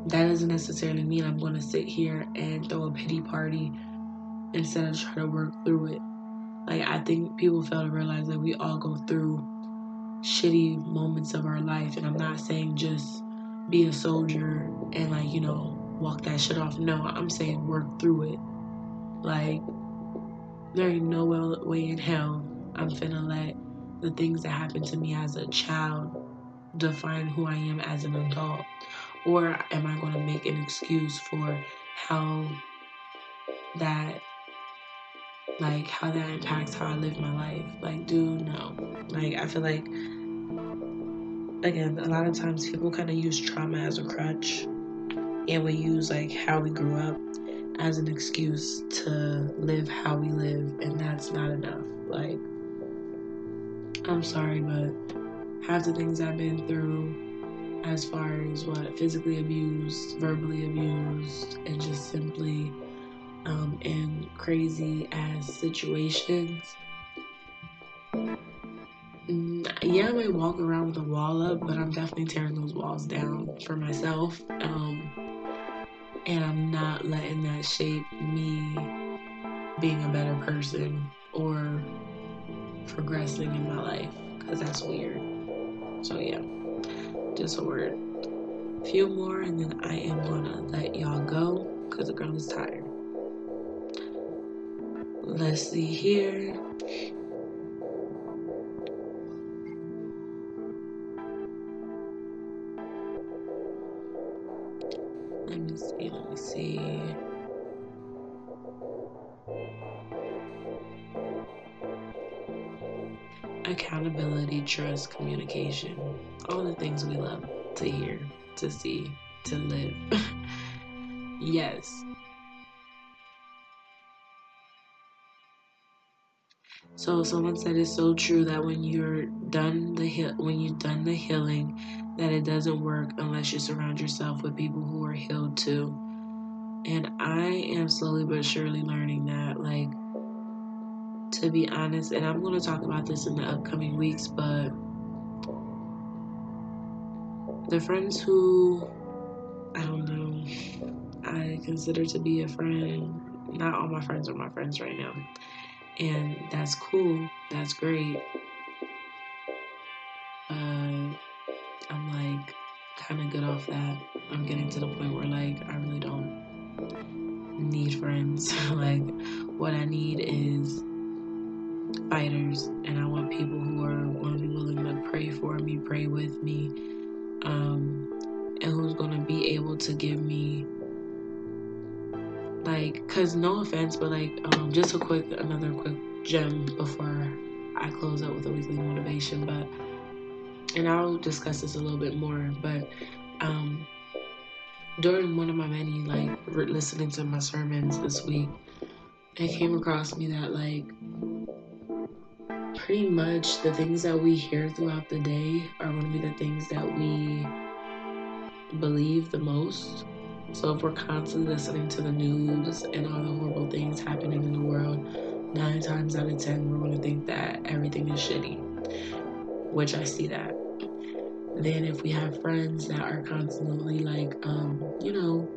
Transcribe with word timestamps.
that 0.07 0.27
doesn't 0.27 0.49
necessarily 0.49 1.05
mean 1.05 1.25
I'm 1.25 1.39
going 1.39 1.55
to 1.55 1.63
sit 1.63 1.87
here 1.87 2.27
and 2.35 2.69
throw 2.69 2.85
a 2.85 2.93
pity 2.93 3.21
party 3.21 3.73
instead 4.53 4.89
of 4.89 5.01
try 5.01 5.23
to 5.23 5.27
work 5.27 5.65
through 5.65 5.95
it. 5.95 6.01
Like, 6.67 6.89
I 6.89 6.99
think 7.01 7.37
people 7.37 7.63
fail 7.63 7.83
to 7.83 7.91
realize 7.91 8.27
that 8.29 8.39
we 8.39 8.55
all 8.55 8.79
go 8.79 8.97
through 8.97 9.47
shitty 10.23 10.85
moments 10.85 11.35
of 11.35 11.47
our 11.47 11.61
life. 11.61 11.97
And 11.97 12.07
I'm 12.07 12.17
not 12.17 12.41
saying 12.41 12.77
just 12.77 13.23
be 13.71 13.87
a 13.87 13.93
soldier 13.93 14.69
and, 14.93 15.11
like, 15.11 15.33
you 15.33 15.41
know, 15.41 15.79
walk 16.01 16.23
that 16.23 16.41
shit 16.41 16.59
off. 16.59 16.79
No, 16.79 17.03
I'm 17.03 17.31
saying 17.31 17.67
work 17.67 18.01
through 18.01 18.35
it. 18.35 18.39
Like, 19.25 19.61
there 20.75 20.89
ain't 20.89 21.05
no 21.05 21.25
way 21.65 21.89
in 21.89 21.99
hell 21.99 22.49
I'm 22.75 22.91
finna 22.91 23.23
let 23.23 23.55
the 24.01 24.11
things 24.11 24.43
that 24.43 24.51
happened 24.51 24.87
to 24.87 24.97
me 24.97 25.15
as 25.15 25.37
a 25.37 25.47
child 25.49 26.29
define 26.77 27.29
who 27.29 27.47
I 27.47 27.55
am 27.55 27.81
as 27.81 28.05
an 28.05 28.17
adult? 28.17 28.67
Or 29.25 29.59
am 29.71 29.87
I 29.87 29.95
going 30.01 30.13
to 30.15 30.19
make 30.19 30.47
an 30.47 30.61
excuse 30.61 31.19
for 31.19 31.65
how 31.95 32.51
that, 33.77 34.23
like, 35.61 35.87
how 35.87 36.11
that 36.11 36.29
impacts 36.29 36.75
how 36.75 36.87
I 36.87 36.95
live 36.97 37.19
my 37.21 37.33
life? 37.33 37.65
Like, 37.81 38.07
dude, 38.07 38.47
no. 38.47 38.75
Like, 39.09 39.35
I 39.35 39.47
feel 39.47 39.63
like, 39.63 39.87
again, 41.65 41.99
a 42.01 42.09
lot 42.09 42.27
of 42.27 42.35
times 42.35 42.69
people 42.69 42.91
kind 42.91 43.11
of 43.11 43.17
use 43.17 43.41
trauma 43.41 43.79
as 43.79 43.99
a 43.99 44.05
crutch, 44.05 44.63
and 44.63 45.63
we 45.63 45.73
use, 45.73 46.11
like, 46.11 46.33
how 46.33 46.59
we 46.59 46.71
grew 46.71 46.97
up 46.99 47.17
as 47.79 47.99
an 47.99 48.09
excuse 48.09 48.83
to 48.91 49.11
live 49.57 49.89
how 49.89 50.17
we 50.17 50.31
live, 50.31 50.81
and 50.81 50.99
that's 50.99 51.31
not 51.31 51.51
enough. 51.51 51.85
Like, 52.09 52.39
I'm 54.09 54.23
sorry, 54.25 54.61
but 54.61 54.93
half 55.65 55.85
the 55.85 55.93
things 55.95 56.21
I've 56.21 56.37
been 56.37 56.67
through 56.67 57.32
as 57.85 58.05
far 58.05 58.41
as 58.53 58.65
what 58.65 58.97
physically 58.99 59.41
abused, 59.41 60.19
verbally 60.19 60.67
abused, 60.67 61.59
and 61.67 61.81
just 61.81 62.11
simply 62.11 62.73
um, 63.45 63.79
in 63.83 64.29
crazy 64.37 65.09
ass 65.13 65.53
situations. 65.53 66.75
Mm, 69.29 69.67
yeah, 69.83 70.09
I 70.09 70.13
might 70.13 70.33
walk 70.33 70.59
around 70.59 70.89
with 70.89 70.97
a 70.99 71.03
wall 71.03 71.43
up, 71.43 71.61
but 71.61 71.77
I'm 71.77 71.91
definitely 71.91 72.27
tearing 72.27 72.55
those 72.55 72.75
walls 72.75 73.07
down 73.07 73.59
for 73.65 73.77
myself. 73.77 74.41
Um, 74.51 75.11
and 76.27 76.45
I'm 76.45 76.71
not 76.71 77.05
letting 77.05 77.43
that 77.45 77.65
shape 77.65 78.11
me 78.13 78.77
being 79.81 80.03
a 80.05 80.09
better 80.09 80.35
person 80.45 81.05
or 81.33 81.83
progressing 82.87 83.55
in 83.55 83.69
my 83.69 83.81
life 83.81 84.15
because 84.39 84.61
that's 84.61 84.83
weird. 84.83 85.21
So 86.03 86.19
yeah, 86.19 86.41
just 87.37 87.59
a 87.59 87.65
word. 87.65 87.95
A 88.83 88.85
few 88.85 89.09
more 89.09 89.41
and 89.43 89.59
then 89.59 89.81
I 89.83 89.97
am 89.97 90.23
gonna 90.23 90.61
let 90.63 90.95
y'all 90.95 91.25
go 91.25 91.67
because 91.89 92.09
the 92.09 92.13
girl 92.13 92.35
is 92.37 92.47
tired. 92.47 92.85
Let's 95.23 95.71
see 95.71 95.87
here. 95.87 96.55
Let 105.47 105.59
me 105.59 105.77
see, 105.77 106.11
let 106.11 106.31
me 106.31 106.37
see. 106.37 107.32
Accountability, 113.93 114.63
trust, 114.63 115.11
communication, 115.11 116.01
all 116.49 116.65
the 116.65 116.75
things 116.77 117.05
we 117.05 117.17
love 117.17 117.45
to 117.75 117.91
hear, 117.91 118.19
to 118.57 118.71
see, 118.71 119.11
to 119.45 119.57
live. 119.57 119.95
yes. 121.41 122.03
So 126.97 127.23
someone 127.23 127.57
said 127.57 127.77
it's 127.77 127.95
so 127.95 128.15
true 128.15 128.47
that 128.47 128.65
when 128.65 128.83
you're 128.83 129.27
done 129.51 129.95
the 129.95 130.07
he- 130.07 130.25
when 130.39 130.59
you've 130.59 130.79
done 130.79 131.05
the 131.05 131.15
healing, 131.15 131.79
that 132.17 132.33
it 132.33 132.45
doesn't 132.45 132.81
work 132.81 133.11
unless 133.19 133.53
you 133.53 133.59
surround 133.59 134.01
yourself 134.01 134.43
with 134.43 134.57
people 134.57 134.81
who 134.81 135.05
are 135.05 135.13
healed 135.13 135.59
too. 135.59 135.95
And 136.87 137.11
I 137.21 137.49
am 137.77 137.91
slowly 137.91 138.25
but 138.25 138.43
surely 138.45 138.81
learning 138.81 139.27
that 139.27 139.61
like 139.61 139.89
to 141.33 141.51
be 141.51 141.69
honest, 141.69 142.13
and 142.13 142.27
I'm 142.27 142.43
going 142.43 142.59
to 142.59 142.65
talk 142.65 142.83
about 142.83 143.07
this 143.07 143.27
in 143.27 143.37
the 143.37 143.43
upcoming 143.43 143.97
weeks, 143.97 144.29
but 144.29 144.69
the 147.69 147.81
friends 147.81 148.21
who 148.21 148.87
I 149.75 149.83
don't 149.83 150.05
know, 150.05 150.45
I 151.25 151.59
consider 151.65 152.05
to 152.05 152.19
be 152.19 152.43
a 152.43 152.49
friend, 152.49 153.21
not 153.49 153.75
all 153.75 153.89
my 153.89 154.03
friends 154.03 154.29
are 154.29 154.35
my 154.35 154.51
friends 154.51 154.81
right 154.81 154.97
now. 154.97 155.15
And 155.99 156.49
that's 156.51 156.75
cool, 156.75 157.33
that's 157.51 157.73
great. 157.73 158.17
Uh, 160.51 161.17
I'm 161.91 162.09
like 162.09 162.55
kind 162.97 163.21
of 163.21 163.31
good 163.31 163.45
off 163.45 163.67
that. 163.67 163.97
I'm 164.31 164.45
getting 164.45 164.69
to 164.71 164.81
the 164.81 164.89
point 164.89 165.15
where 165.15 165.25
like 165.25 165.57
I 165.69 165.77
really 165.77 166.01
don't 166.01 166.43
need 167.59 167.99
friends. 167.99 168.53
like 168.71 169.03
what 169.57 169.73
I 169.73 169.87
need 169.87 170.21
is 170.21 170.83
fighters, 172.13 172.65
and 172.65 172.99
I 172.99 173.07
want 173.07 173.31
people 173.31 173.59
who 173.59 173.83
are 173.87 173.97
going 173.97 174.35
to 174.35 174.39
be 174.39 174.49
willing 174.49 174.85
to 174.85 175.11
pray 175.11 175.31
for 175.31 175.59
me, 175.59 175.79
pray 175.79 176.07
with 176.07 176.43
me, 176.43 176.67
um, 177.43 178.59
and 178.61 178.71
who's 178.71 178.93
going 178.93 179.13
to 179.13 179.27
be 179.27 179.55
able 179.55 179.79
to 179.79 179.95
give 179.95 180.21
me 180.21 180.67
like, 182.65 183.09
cause 183.09 183.35
no 183.35 183.63
offense, 183.63 183.97
but 183.97 184.11
like, 184.11 184.31
um, 184.45 184.71
just 184.71 184.95
a 184.95 184.99
quick, 184.99 185.25
another 185.39 185.73
quick 185.73 185.95
gem 186.23 186.67
before 186.77 187.27
I 187.79 187.89
close 187.99 188.23
up 188.23 188.35
with 188.35 188.45
a 188.45 188.51
weekly 188.51 188.75
motivation, 188.75 189.47
but 189.47 189.67
and 190.77 190.87
I'll 190.87 191.17
discuss 191.17 191.63
this 191.63 191.77
a 191.77 191.79
little 191.79 191.99
bit 191.99 192.15
more, 192.15 192.51
but 192.61 192.87
um, 193.41 193.87
during 195.01 195.35
one 195.35 195.49
of 195.49 195.57
my 195.57 195.67
many 195.67 196.01
like 196.01 196.39
listening 196.47 197.11
to 197.13 197.25
my 197.25 197.39
sermons 197.39 197.99
this 198.01 198.23
week, 198.27 198.51
it 199.37 199.49
came 199.59 199.75
across 199.79 200.15
me 200.15 200.27
that 200.27 200.53
like 200.53 200.85
pretty 202.85 203.09
much 203.09 203.63
the 203.63 203.73
things 203.73 204.03
that 204.03 204.19
we 204.19 204.35
hear 204.35 204.69
throughout 204.69 205.09
the 205.09 205.19
day 205.21 205.71
are 205.79 205.87
going 205.87 206.03
to 206.03 206.19
be 206.19 206.19
the 206.19 206.35
things 206.35 206.69
that 206.69 206.85
we 206.99 207.47
believe 208.81 209.31
the 209.31 209.39
most. 209.39 210.05
So 210.53 210.75
if 210.75 210.83
we're 210.83 210.91
constantly 210.91 211.55
listening 211.55 211.89
to 211.91 212.03
the 212.03 212.11
news 212.11 212.83
and 212.83 213.07
all 213.07 213.23
the 213.23 213.39
horrible 213.39 213.71
things 213.71 214.01
happening 214.01 214.43
in 214.43 214.53
the 214.53 214.61
world, 214.61 214.99
nine 215.55 215.81
times 215.81 216.17
out 216.17 216.29
of 216.29 216.37
ten 216.39 216.69
we're 216.69 216.79
going 216.79 216.97
to 216.97 217.01
think 217.01 217.25
that 217.27 217.61
everything 217.67 218.09
is 218.09 218.21
shitty, 218.21 218.59
which 219.73 219.95
I 219.95 220.03
see 220.03 220.27
that. 220.27 220.53
Then 221.55 221.85
if 221.85 222.03
we 222.03 222.11
have 222.11 222.43
friends 222.43 222.89
that 222.89 223.01
are 223.01 223.23
constantly 223.23 224.01
like, 224.01 224.35
um, 224.45 224.93
you 225.01 225.13
know, 225.13 225.49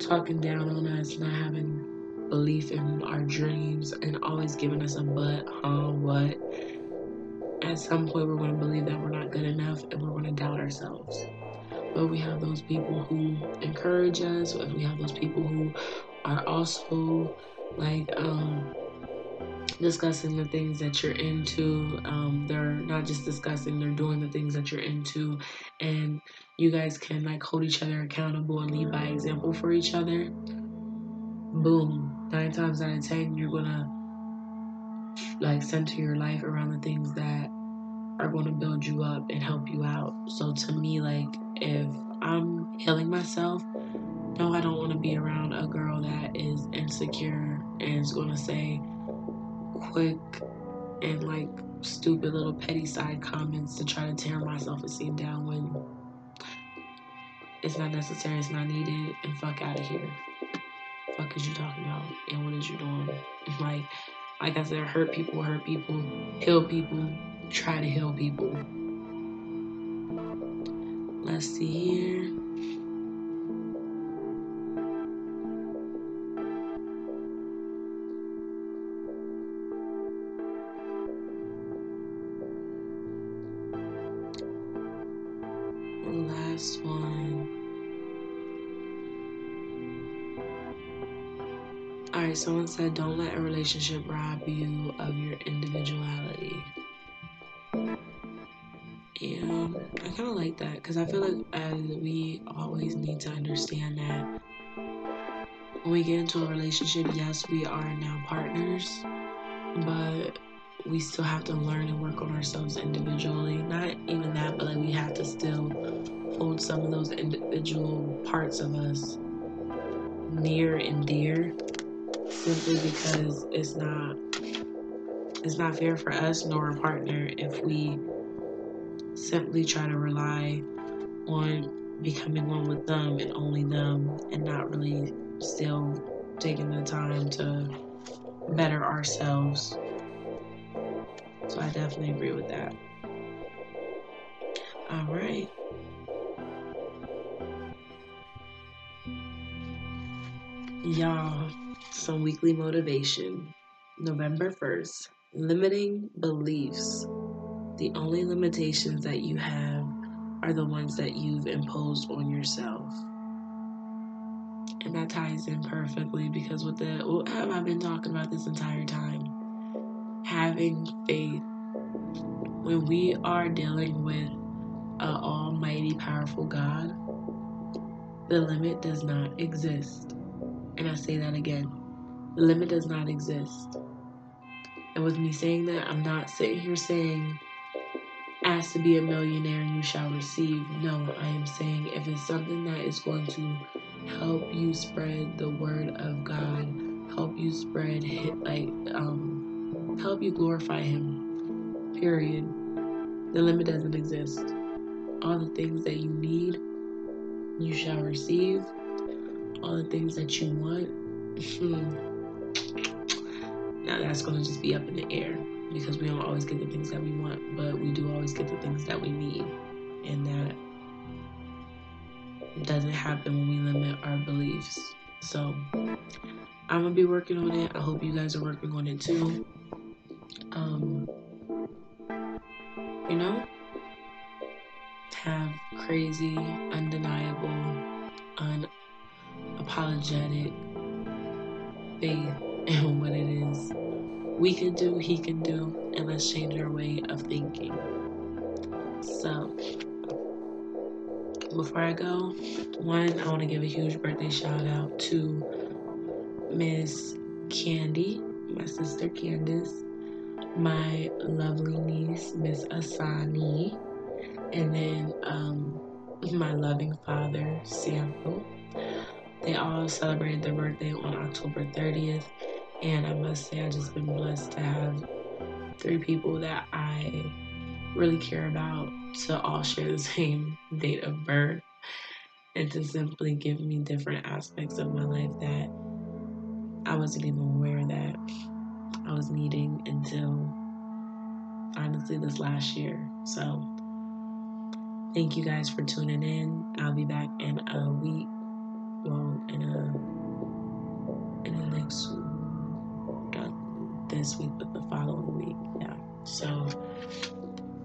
talking 0.00 0.40
down 0.40 0.68
on 0.68 0.88
us, 0.88 1.18
not 1.18 1.30
having 1.30 1.91
belief 2.32 2.70
in 2.70 3.02
our 3.02 3.20
dreams, 3.20 3.92
and 3.92 4.18
always 4.22 4.56
giving 4.56 4.80
us 4.82 4.96
a 4.96 5.02
but, 5.02 5.44
huh, 5.46 5.90
what, 5.90 6.38
at 7.62 7.78
some 7.78 8.08
point 8.08 8.26
we're 8.26 8.36
going 8.36 8.52
to 8.52 8.56
believe 8.56 8.86
that 8.86 8.98
we're 8.98 9.10
not 9.10 9.30
good 9.30 9.44
enough 9.44 9.82
and 9.90 10.00
we're 10.00 10.08
going 10.08 10.24
to 10.24 10.30
doubt 10.30 10.58
ourselves. 10.58 11.26
But 11.94 12.06
we 12.06 12.16
have 12.20 12.40
those 12.40 12.62
people 12.62 13.04
who 13.04 13.36
encourage 13.60 14.22
us, 14.22 14.54
we 14.54 14.82
have 14.82 14.98
those 14.98 15.12
people 15.12 15.46
who 15.46 15.74
are 16.24 16.42
also 16.48 17.36
like, 17.76 18.08
um, 18.16 18.72
discussing 19.78 20.34
the 20.34 20.46
things 20.46 20.78
that 20.78 21.02
you're 21.02 21.12
into. 21.12 22.00
Um, 22.06 22.46
they're 22.48 22.76
not 22.76 23.04
just 23.04 23.26
discussing, 23.26 23.78
they're 23.78 23.90
doing 23.90 24.20
the 24.20 24.28
things 24.28 24.54
that 24.54 24.72
you're 24.72 24.80
into. 24.80 25.38
And 25.80 26.18
you 26.56 26.70
guys 26.70 26.96
can 26.96 27.24
like 27.24 27.42
hold 27.42 27.64
each 27.64 27.82
other 27.82 28.00
accountable 28.00 28.60
and 28.60 28.70
lead 28.70 28.90
by 28.90 29.02
example 29.02 29.52
for 29.52 29.70
each 29.70 29.92
other. 29.92 30.30
Boom. 31.52 32.11
Nine 32.32 32.50
times 32.50 32.80
out 32.80 32.90
of 32.90 33.06
ten, 33.06 33.36
you're 33.36 33.50
gonna 33.50 33.86
like 35.38 35.62
center 35.62 35.96
your 35.96 36.16
life 36.16 36.42
around 36.42 36.72
the 36.72 36.78
things 36.78 37.12
that 37.12 37.50
are 38.18 38.28
to 38.46 38.50
build 38.52 38.86
you 38.86 39.02
up 39.02 39.28
and 39.28 39.42
help 39.42 39.68
you 39.68 39.84
out. 39.84 40.14
So 40.28 40.54
to 40.54 40.72
me, 40.72 41.02
like 41.02 41.28
if 41.56 41.86
I'm 42.22 42.78
healing 42.78 43.10
myself, 43.10 43.62
no, 44.38 44.54
I 44.54 44.62
don't 44.62 44.78
want 44.78 44.92
to 44.92 44.98
be 44.98 45.14
around 45.14 45.52
a 45.52 45.66
girl 45.66 46.00
that 46.00 46.34
is 46.34 46.66
insecure 46.72 47.62
and 47.80 47.98
is 48.00 48.12
to 48.30 48.36
say, 48.38 48.80
quick 49.90 50.16
and 51.02 51.24
like 51.24 51.50
stupid 51.82 52.32
little 52.32 52.54
petty 52.54 52.86
side 52.86 53.20
comments 53.20 53.76
to 53.76 53.84
try 53.84 54.06
to 54.06 54.14
tear 54.14 54.38
my 54.38 54.56
self-esteem 54.56 55.16
down 55.16 55.46
when 55.46 55.84
it's 57.62 57.76
not 57.76 57.90
necessary, 57.90 58.38
it's 58.38 58.48
not 58.48 58.68
needed, 58.68 59.14
and 59.22 59.36
fuck 59.38 59.60
out 59.60 59.78
of 59.78 59.86
here. 59.86 60.10
Fuck 61.16 61.36
is 61.36 61.46
you 61.46 61.54
talking 61.54 61.84
about? 61.84 62.02
And 62.30 62.44
what 62.44 62.54
is 62.54 62.68
you 62.68 62.78
doing? 62.78 63.08
Like, 63.60 63.84
like 64.40 64.56
I 64.56 64.62
said, 64.62 64.78
hurt 64.86 65.12
people, 65.12 65.42
hurt 65.42 65.64
people, 65.64 66.02
heal 66.40 66.64
people, 66.64 67.10
try 67.50 67.80
to 67.80 67.88
heal 67.88 68.12
people. 68.12 68.56
Let's 71.22 71.46
see 71.46 71.66
here. 71.66 72.51
Someone 92.42 92.66
said, 92.66 92.94
don't 92.94 93.18
let 93.18 93.34
a 93.34 93.40
relationship 93.40 94.02
rob 94.08 94.42
you 94.48 94.92
of 94.98 95.16
your 95.16 95.34
individuality. 95.46 96.56
And 99.20 99.76
I 100.00 100.08
kind 100.08 100.28
of 100.28 100.34
like 100.34 100.56
that 100.58 100.74
because 100.74 100.96
I 100.96 101.04
feel 101.04 101.20
like 101.20 101.46
as 101.52 101.74
we 101.74 102.42
always 102.56 102.96
need 102.96 103.20
to 103.20 103.30
understand 103.30 103.98
that 103.98 104.40
when 105.84 105.92
we 105.92 106.02
get 106.02 106.18
into 106.18 106.44
a 106.44 106.48
relationship, 106.48 107.06
yes, 107.14 107.48
we 107.48 107.64
are 107.64 107.94
now 107.94 108.20
partners, 108.26 109.04
but 109.84 110.36
we 110.84 110.98
still 110.98 111.24
have 111.24 111.44
to 111.44 111.52
learn 111.52 111.86
and 111.86 112.02
work 112.02 112.20
on 112.22 112.34
ourselves 112.34 112.76
individually. 112.76 113.58
Not 113.58 113.90
even 114.08 114.34
that, 114.34 114.58
but 114.58 114.66
like 114.66 114.78
we 114.78 114.90
have 114.90 115.14
to 115.14 115.24
still 115.24 115.70
hold 116.38 116.60
some 116.60 116.84
of 116.84 116.90
those 116.90 117.12
individual 117.12 118.20
parts 118.24 118.58
of 118.58 118.74
us 118.74 119.16
near 120.32 120.78
and 120.78 121.06
dear 121.06 121.54
simply 122.32 122.78
because 122.78 123.46
it's 123.52 123.74
not 123.76 124.16
it's 125.44 125.58
not 125.58 125.76
fair 125.76 125.96
for 125.96 126.12
us 126.12 126.44
nor 126.44 126.70
a 126.70 126.76
partner 126.76 127.28
if 127.36 127.62
we 127.62 127.98
simply 129.14 129.64
try 129.64 129.86
to 129.88 129.96
rely 129.96 130.62
on 131.26 131.98
becoming 132.02 132.46
one 132.48 132.68
with 132.68 132.86
them 132.86 133.18
and 133.18 133.32
only 133.32 133.64
them 133.64 134.18
and 134.32 134.44
not 134.44 134.70
really 134.70 135.12
still 135.40 136.02
taking 136.38 136.70
the 136.70 136.82
time 136.82 137.28
to 137.28 137.68
better 138.48 138.84
ourselves 138.84 139.76
so 141.52 141.60
I 141.60 141.68
definitely 141.68 142.12
agree 142.12 142.32
with 142.32 142.48
that. 142.48 142.74
All 144.90 145.04
right. 145.10 145.50
Y'all, 150.82 151.50
some 151.92 152.22
weekly 152.22 152.52
motivation. 152.52 153.52
November 154.00 154.50
1st, 154.50 155.08
limiting 155.34 156.10
beliefs. 156.20 157.06
The 157.76 157.92
only 157.94 158.24
limitations 158.24 159.04
that 159.04 159.20
you 159.20 159.36
have 159.36 159.86
are 160.42 160.52
the 160.52 160.64
ones 160.64 160.96
that 160.96 161.14
you've 161.14 161.46
imposed 161.46 162.10
on 162.10 162.30
yourself. 162.30 162.92
And 164.84 164.94
that 164.94 165.10
ties 165.10 165.46
in 165.46 165.62
perfectly 165.62 166.28
because 166.28 166.64
with 166.64 166.78
the 166.78 167.04
what 167.06 167.28
have 167.28 167.50
I 167.50 167.60
been 167.60 167.78
talking 167.78 168.10
about 168.12 168.30
this 168.30 168.46
entire 168.46 168.84
time? 168.84 169.42
having 170.24 170.86
faith 171.06 171.42
when 172.62 172.86
we 172.86 173.14
are 173.24 173.48
dealing 173.48 174.02
with 174.02 174.28
an 175.00 175.14
almighty, 175.16 175.94
powerful 175.94 176.44
God, 176.44 176.88
the 178.30 178.40
limit 178.40 178.80
does 178.80 179.02
not 179.02 179.38
exist. 179.40 180.12
And 180.78 180.88
I 180.88 180.94
say 180.94 181.18
that 181.18 181.34
again 181.34 181.70
the 182.34 182.42
limit 182.42 182.68
does 182.68 182.86
not 182.86 183.08
exist. 183.08 183.76
And 184.94 185.04
with 185.04 185.18
me 185.18 185.32
saying 185.32 185.66
that, 185.66 185.88
I'm 185.88 186.02
not 186.02 186.30
sitting 186.30 186.58
here 186.58 186.76
saying, 186.76 187.38
ask 188.44 188.72
to 188.72 188.78
be 188.78 188.98
a 188.98 189.02
millionaire 189.02 189.60
and 189.60 189.70
you 189.70 189.82
shall 189.82 190.10
receive. 190.10 190.68
No, 190.70 191.14
I 191.18 191.28
am 191.28 191.46
saying 191.46 191.88
if 191.88 192.06
it's 192.08 192.26
something 192.26 192.64
that 192.64 192.80
is 192.80 193.00
going 193.00 193.26
to 193.28 193.58
help 194.18 194.52
you 194.52 194.74
spread 194.74 195.38
the 195.38 195.50
word 195.50 195.88
of 195.96 196.24
God, 196.24 196.66
help 197.14 197.38
you 197.38 197.52
spread 197.52 198.04
like 198.40 198.68
um 198.94 199.98
help 200.00 200.22
you 200.22 200.32
glorify 200.32 200.80
Him. 200.80 201.94
Period. 202.00 202.44
The 203.34 203.40
limit 203.40 203.66
doesn't 203.66 203.94
exist. 203.94 204.40
All 205.22 205.38
the 205.38 205.50
things 205.54 205.84
that 205.84 205.96
you 205.96 206.10
need, 206.10 206.58
you 207.60 207.74
shall 207.74 208.00
receive. 208.02 208.62
All 209.62 209.76
the 209.76 209.84
things 209.84 210.16
that 210.16 210.40
you 210.40 210.50
want, 210.54 210.88
hmm. 211.58 212.01
Now 213.84 213.98
that's 213.98 214.22
going 214.22 214.38
to 214.38 214.44
just 214.44 214.62
be 214.62 214.74
up 214.74 214.86
in 214.88 214.96
the 214.96 215.06
air 215.10 215.36
because 215.72 215.98
we 215.98 216.08
don't 216.08 216.20
always 216.20 216.44
get 216.44 216.58
the 216.60 216.66
things 216.66 216.90
that 216.90 217.02
we 217.02 217.12
want, 217.12 217.56
but 217.56 217.78
we 217.78 217.92
do 217.92 218.12
always 218.14 218.32
get 218.32 218.48
the 218.48 218.56
things 218.58 218.84
that 218.84 219.00
we 219.00 219.10
need. 219.10 219.44
And 220.04 220.26
that 220.26 220.54
doesn't 222.66 222.92
happen 222.92 223.38
when 223.38 223.48
we 223.48 223.72
limit 223.72 223.98
our 224.04 224.16
beliefs. 224.18 224.94
So 225.20 225.54
I'm 226.68 226.82
gonna 226.82 226.90
be 226.90 227.04
working 227.06 227.38
on 227.38 227.52
it. 227.52 227.72
I 227.74 227.80
hope 227.80 228.02
you 228.02 228.12
guys 228.12 228.36
are 228.36 228.42
working 228.42 228.72
on 228.72 228.86
it 228.86 229.00
too 229.00 229.46
um, 230.54 231.08
you 233.08 233.16
know, 233.16 233.42
have 235.14 235.52
crazy, 235.86 236.36
undeniable, 236.36 237.48
unapologetic 239.58 240.52
faith 242.00 242.51
in 242.66 243.00
what 243.00 243.12
it 243.12 243.28
is 243.28 243.72
we 244.42 244.54
can 244.54 244.74
do, 244.74 244.98
he 244.98 245.18
can 245.18 245.40
do, 245.40 245.92
and 245.96 246.06
let's 246.06 246.32
change 246.32 246.58
our 246.60 246.68
way 246.68 247.00
of 247.08 247.22
thinking. 247.22 247.72
So, 249.00 249.54
before 251.54 251.82
I 251.82 251.92
go, 251.92 252.34
one, 252.78 253.20
I 253.20 253.28
want 253.28 253.40
to 253.40 253.46
give 253.46 253.62
a 253.62 253.66
huge 253.66 254.02
birthday 254.02 254.30
shout 254.30 254.66
out 254.66 254.98
to 254.98 255.46
Miss 256.50 257.16
Candy, 257.50 258.20
my 258.48 258.64
sister 258.64 259.08
Candace, 259.08 259.84
my 260.56 261.08
lovely 261.20 261.76
niece, 261.76 262.32
Miss 262.34 262.64
Asani, 262.64 263.78
and 264.52 264.74
then 264.74 265.14
um, 265.22 265.80
my 266.32 266.52
loving 266.52 266.98
father, 267.06 267.60
Samuel. 267.62 268.44
They 269.42 269.54
all 269.54 269.88
celebrated 269.88 270.42
their 270.42 270.52
birthday 270.52 270.92
on 270.92 271.16
October 271.16 271.64
30th, 271.64 272.24
and 272.82 273.06
I 273.06 273.14
must 273.14 273.48
say, 273.48 273.60
I've 273.60 273.72
just 273.72 273.94
been 273.94 274.14
blessed 274.16 274.52
to 274.52 274.60
have 274.60 275.04
three 275.78 275.98
people 275.98 276.38
that 276.40 276.66
I 276.72 277.24
really 277.94 278.18
care 278.18 278.48
about 278.48 278.90
to 279.26 279.40
all 279.40 279.62
share 279.62 279.92
the 279.92 279.98
same 279.98 280.58
date 280.78 281.04
of 281.04 281.24
birth 281.24 281.62
and 282.56 282.70
to 282.72 282.84
simply 282.84 283.34
give 283.34 283.60
me 283.60 283.78
different 283.78 284.26
aspects 284.26 284.78
of 284.78 284.92
my 284.94 285.04
life 285.04 285.30
that 285.40 285.70
I 286.90 286.96
wasn't 286.96 287.24
even 287.26 287.40
aware 287.40 287.86
that 287.86 288.16
I 289.06 289.14
was 289.14 289.30
needing 289.30 289.80
until 289.86 290.52
honestly 291.76 292.18
this 292.18 292.38
last 292.38 292.76
year. 292.76 293.08
So 293.24 293.62
thank 295.14 295.36
you 295.36 295.44
guys 295.44 295.70
for 295.70 295.82
tuning 295.82 296.22
in. 296.22 296.64
I'll 296.80 296.94
be 296.94 297.04
back 297.04 297.28
in 297.40 297.60
a 297.68 297.90
week. 297.90 298.26
Well, 299.04 299.40
in 299.48 299.62
a 299.62 300.12
in 301.44 301.58
the 301.58 301.76
next 301.76 302.08
not 302.12 302.31
this 304.12 304.36
week, 304.36 304.50
but 304.58 304.72
the 304.72 304.82
following 304.90 305.46
week. 305.46 305.56
Yeah. 305.80 305.94
So 306.24 306.66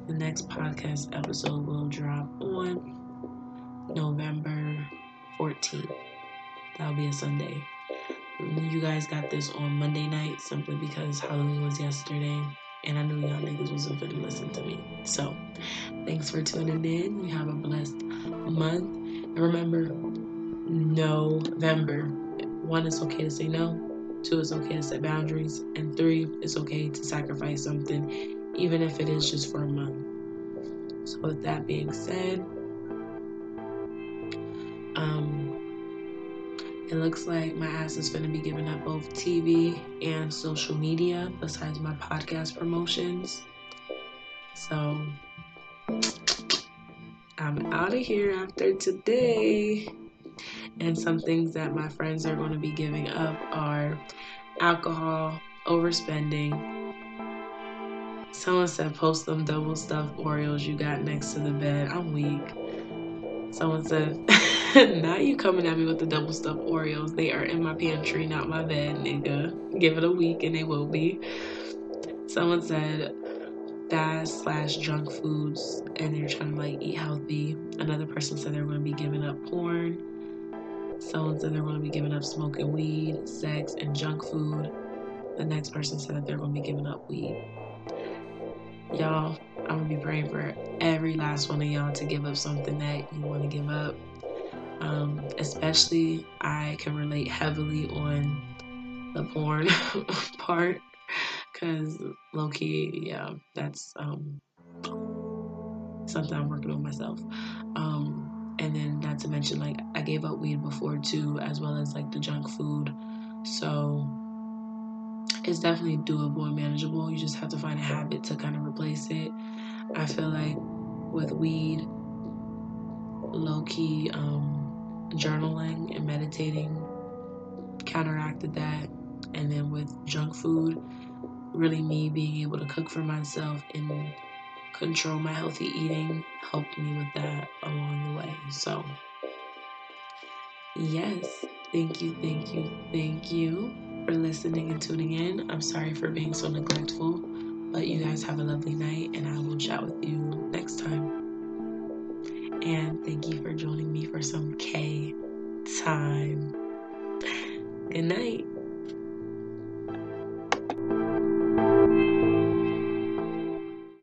the 0.07 0.13
next 0.13 0.49
podcast 0.49 1.15
episode 1.17 1.65
will 1.65 1.85
drop 1.85 2.27
on 2.41 3.93
November 3.95 4.85
14th. 5.39 5.91
That'll 6.77 6.95
be 6.95 7.07
a 7.07 7.13
Sunday. 7.13 7.63
You 8.39 8.81
guys 8.81 9.07
got 9.07 9.29
this 9.29 9.49
on 9.51 9.71
Monday 9.71 10.07
night 10.07 10.41
simply 10.41 10.75
because 10.75 11.19
Halloween 11.19 11.63
was 11.63 11.79
yesterday 11.79 12.43
and 12.83 12.99
I 12.99 13.03
knew 13.03 13.25
y'all 13.27 13.39
niggas 13.39 13.71
wasn't 13.71 13.99
gonna 13.99 14.13
listen 14.15 14.49
to 14.49 14.61
me. 14.61 14.79
So, 15.03 15.35
thanks 16.05 16.29
for 16.29 16.41
tuning 16.41 16.83
in. 16.85 17.25
You 17.25 17.35
have 17.35 17.47
a 17.47 17.53
blessed 17.53 18.03
month. 18.03 18.83
And 18.83 19.39
remember, 19.39 19.89
November. 20.69 22.03
One, 22.67 22.85
it's 22.85 23.01
okay 23.01 23.23
to 23.23 23.31
say 23.31 23.47
no. 23.47 23.86
Two, 24.27 24.41
it's 24.41 24.51
okay 24.51 24.75
to 24.75 24.83
set 24.83 25.01
boundaries. 25.01 25.59
And 25.77 25.95
three, 25.95 26.27
it's 26.41 26.57
okay 26.57 26.89
to 26.89 27.03
sacrifice 27.03 27.63
something, 27.63 28.53
even 28.57 28.81
if 28.81 28.99
it 28.99 29.07
is 29.07 29.31
just 29.31 29.49
for 29.49 29.63
a 29.63 29.67
month. 29.67 30.05
So, 31.07 31.19
with 31.19 31.41
that 31.43 31.65
being 31.65 31.93
said, 31.93 32.39
um, 34.97 35.47
it 36.91 36.95
looks 36.95 37.25
like 37.25 37.55
my 37.55 37.67
ass 37.67 37.95
is 37.95 38.09
gonna 38.09 38.27
be 38.27 38.39
giving 38.39 38.67
up 38.67 38.83
both 38.83 39.13
TV 39.13 39.79
and 40.01 40.33
social 40.33 40.75
media 40.75 41.31
besides 41.39 41.79
my 41.79 41.93
podcast 41.93 42.57
promotions. 42.57 43.43
So 44.55 44.99
I'm 47.37 47.71
out 47.71 47.93
of 47.93 47.99
here 47.99 48.33
after 48.33 48.73
today. 48.73 49.87
And 50.79 50.97
some 50.97 51.19
things 51.19 51.53
that 51.53 51.73
my 51.73 51.89
friends 51.89 52.25
are 52.25 52.35
going 52.35 52.51
to 52.51 52.59
be 52.59 52.71
giving 52.71 53.09
up 53.09 53.37
are 53.51 53.97
alcohol, 54.59 55.39
overspending. 55.65 56.93
Someone 58.31 58.67
said, 58.67 58.93
post 58.95 59.25
them 59.25 59.45
double 59.45 59.75
stuffed 59.75 60.17
Oreos 60.17 60.61
you 60.61 60.77
got 60.77 61.01
next 61.01 61.33
to 61.33 61.39
the 61.39 61.51
bed. 61.51 61.89
I'm 61.89 62.13
weak. 62.13 62.53
Someone 63.51 63.83
said, 63.85 64.17
now 65.01 65.17
you 65.17 65.37
coming 65.37 65.65
at 65.65 65.77
me 65.77 65.85
with 65.85 65.99
the 65.99 66.05
double 66.05 66.33
stuffed 66.33 66.59
Oreos. 66.59 67.15
They 67.15 67.31
are 67.31 67.43
in 67.43 67.63
my 67.63 67.73
pantry, 67.73 68.27
not 68.27 68.47
my 68.47 68.63
bed, 68.63 68.97
nigga. 68.97 69.79
Give 69.79 69.97
it 69.97 70.03
a 70.03 70.11
week 70.11 70.43
and 70.43 70.55
they 70.55 70.63
will 70.63 70.85
be. 70.85 71.19
Someone 72.27 72.61
said 72.61 73.15
fast 73.89 74.43
slash 74.43 74.75
junk 74.77 75.11
foods 75.11 75.81
and 75.95 76.13
they're 76.13 76.27
trying 76.27 76.55
to 76.55 76.61
like 76.61 76.81
eat 76.81 76.97
healthy. 76.97 77.57
Another 77.79 78.05
person 78.05 78.37
said 78.37 78.53
they're 78.53 78.65
going 78.65 78.75
to 78.75 78.83
be 78.83 78.93
giving 78.93 79.23
up 79.23 79.43
porn. 79.49 80.16
Someone 80.99 81.39
said 81.39 81.53
they're 81.53 81.61
going 81.61 81.75
to 81.75 81.81
be 81.81 81.89
giving 81.89 82.13
up 82.13 82.23
smoking 82.23 82.71
weed, 82.71 83.27
sex, 83.27 83.75
and 83.79 83.95
junk 83.95 84.23
food. 84.23 84.71
The 85.37 85.45
next 85.45 85.69
person 85.69 85.99
said 85.99 86.15
that 86.15 86.25
they're 86.25 86.37
going 86.37 86.53
to 86.53 86.61
be 86.61 86.65
giving 86.65 86.87
up 86.87 87.07
weed. 87.07 87.43
Y'all, 88.93 89.37
I'm 89.59 89.77
going 89.77 89.89
to 89.89 89.95
be 89.95 90.01
praying 90.01 90.29
for 90.29 90.53
every 90.81 91.13
last 91.13 91.49
one 91.49 91.61
of 91.61 91.67
y'all 91.67 91.91
to 91.91 92.05
give 92.05 92.25
up 92.25 92.35
something 92.35 92.77
that 92.79 93.11
you 93.13 93.21
want 93.21 93.43
to 93.43 93.47
give 93.47 93.69
up. 93.69 93.95
Um, 94.79 95.27
especially, 95.37 96.25
I 96.41 96.77
can 96.79 96.95
relate 96.95 97.27
heavily 97.27 97.89
on 97.89 99.11
the 99.13 99.23
porn 99.23 99.67
part 100.37 100.79
because 101.53 102.01
low 102.33 102.49
key, 102.49 103.07
yeah, 103.07 103.31
that's 103.55 103.93
um, 103.97 104.39
something 106.05 106.33
I'm 106.33 106.49
working 106.49 106.71
on 106.71 106.83
myself. 106.83 107.19
Um, 107.75 108.36
and 108.59 108.75
then, 108.75 108.99
not 108.99 109.19
to 109.19 109.27
mention, 109.27 109.59
like, 109.59 109.79
I 109.95 110.01
gave 110.01 110.25
up 110.25 110.39
weed 110.39 110.61
before 110.63 110.97
too, 110.97 111.39
as 111.39 111.61
well 111.61 111.77
as 111.77 111.93
like 111.93 112.11
the 112.11 112.19
junk 112.19 112.49
food. 112.49 112.93
So, 113.43 114.09
it's 115.43 115.59
definitely 115.59 115.97
doable 115.97 116.47
and 116.47 116.55
manageable. 116.55 117.09
You 117.11 117.17
just 117.17 117.37
have 117.37 117.49
to 117.49 117.57
find 117.57 117.79
a 117.79 117.83
habit 117.83 118.23
to 118.25 118.35
kind 118.35 118.55
of 118.55 118.65
replace 118.65 119.07
it. 119.09 119.31
I 119.95 120.05
feel 120.05 120.29
like 120.29 120.55
with 120.57 121.31
weed, 121.31 121.81
low 123.33 123.61
key, 123.63 124.11
um, 124.13 125.09
journaling 125.13 125.95
and 125.95 126.05
meditating 126.05 126.83
counteracted 127.85 128.53
that. 128.55 128.89
And 129.33 129.51
then 129.51 129.71
with 129.71 130.05
junk 130.05 130.35
food, 130.35 130.81
really 131.53 131.81
me 131.81 132.09
being 132.09 132.41
able 132.41 132.59
to 132.59 132.65
cook 132.65 132.89
for 132.89 132.99
myself 132.99 133.63
and 133.73 134.13
control 134.73 135.19
my 135.19 135.33
healthy 135.33 135.65
eating 135.65 136.23
helped 136.51 136.77
me 136.77 136.93
with 136.93 137.13
that 137.13 137.49
along 137.63 138.03
the 138.03 138.11
way. 138.11 138.41
So, 138.49 138.85
yes, 140.75 141.45
thank 141.71 142.01
you, 142.01 142.15
thank 142.21 142.53
you, 142.53 142.77
thank 142.91 143.31
you 143.31 143.75
for 144.05 144.13
listening 144.13 144.71
and 144.71 144.81
tuning 144.81 145.13
in. 145.13 145.49
I'm 145.51 145.61
sorry 145.61 145.93
for 145.93 146.09
being 146.09 146.33
so 146.33 146.47
neglectful, 146.47 147.21
but 147.71 147.87
you 147.87 148.03
guys 148.03 148.23
have 148.23 148.39
a 148.39 148.43
lovely 148.43 148.75
night, 148.75 149.11
and 149.13 149.27
I 149.27 149.39
will 149.39 149.57
chat 149.57 149.83
with 149.83 150.03
you 150.03 150.17
next 150.51 150.79
time. 150.79 151.27
And 152.63 153.03
thank 153.05 153.27
you 153.27 153.41
for 153.41 153.53
joining 153.53 153.91
me 153.91 154.05
for 154.05 154.21
some 154.21 154.53
Kay 154.57 155.13
time. 155.83 156.53
Good 157.91 158.03
night. 158.03 158.45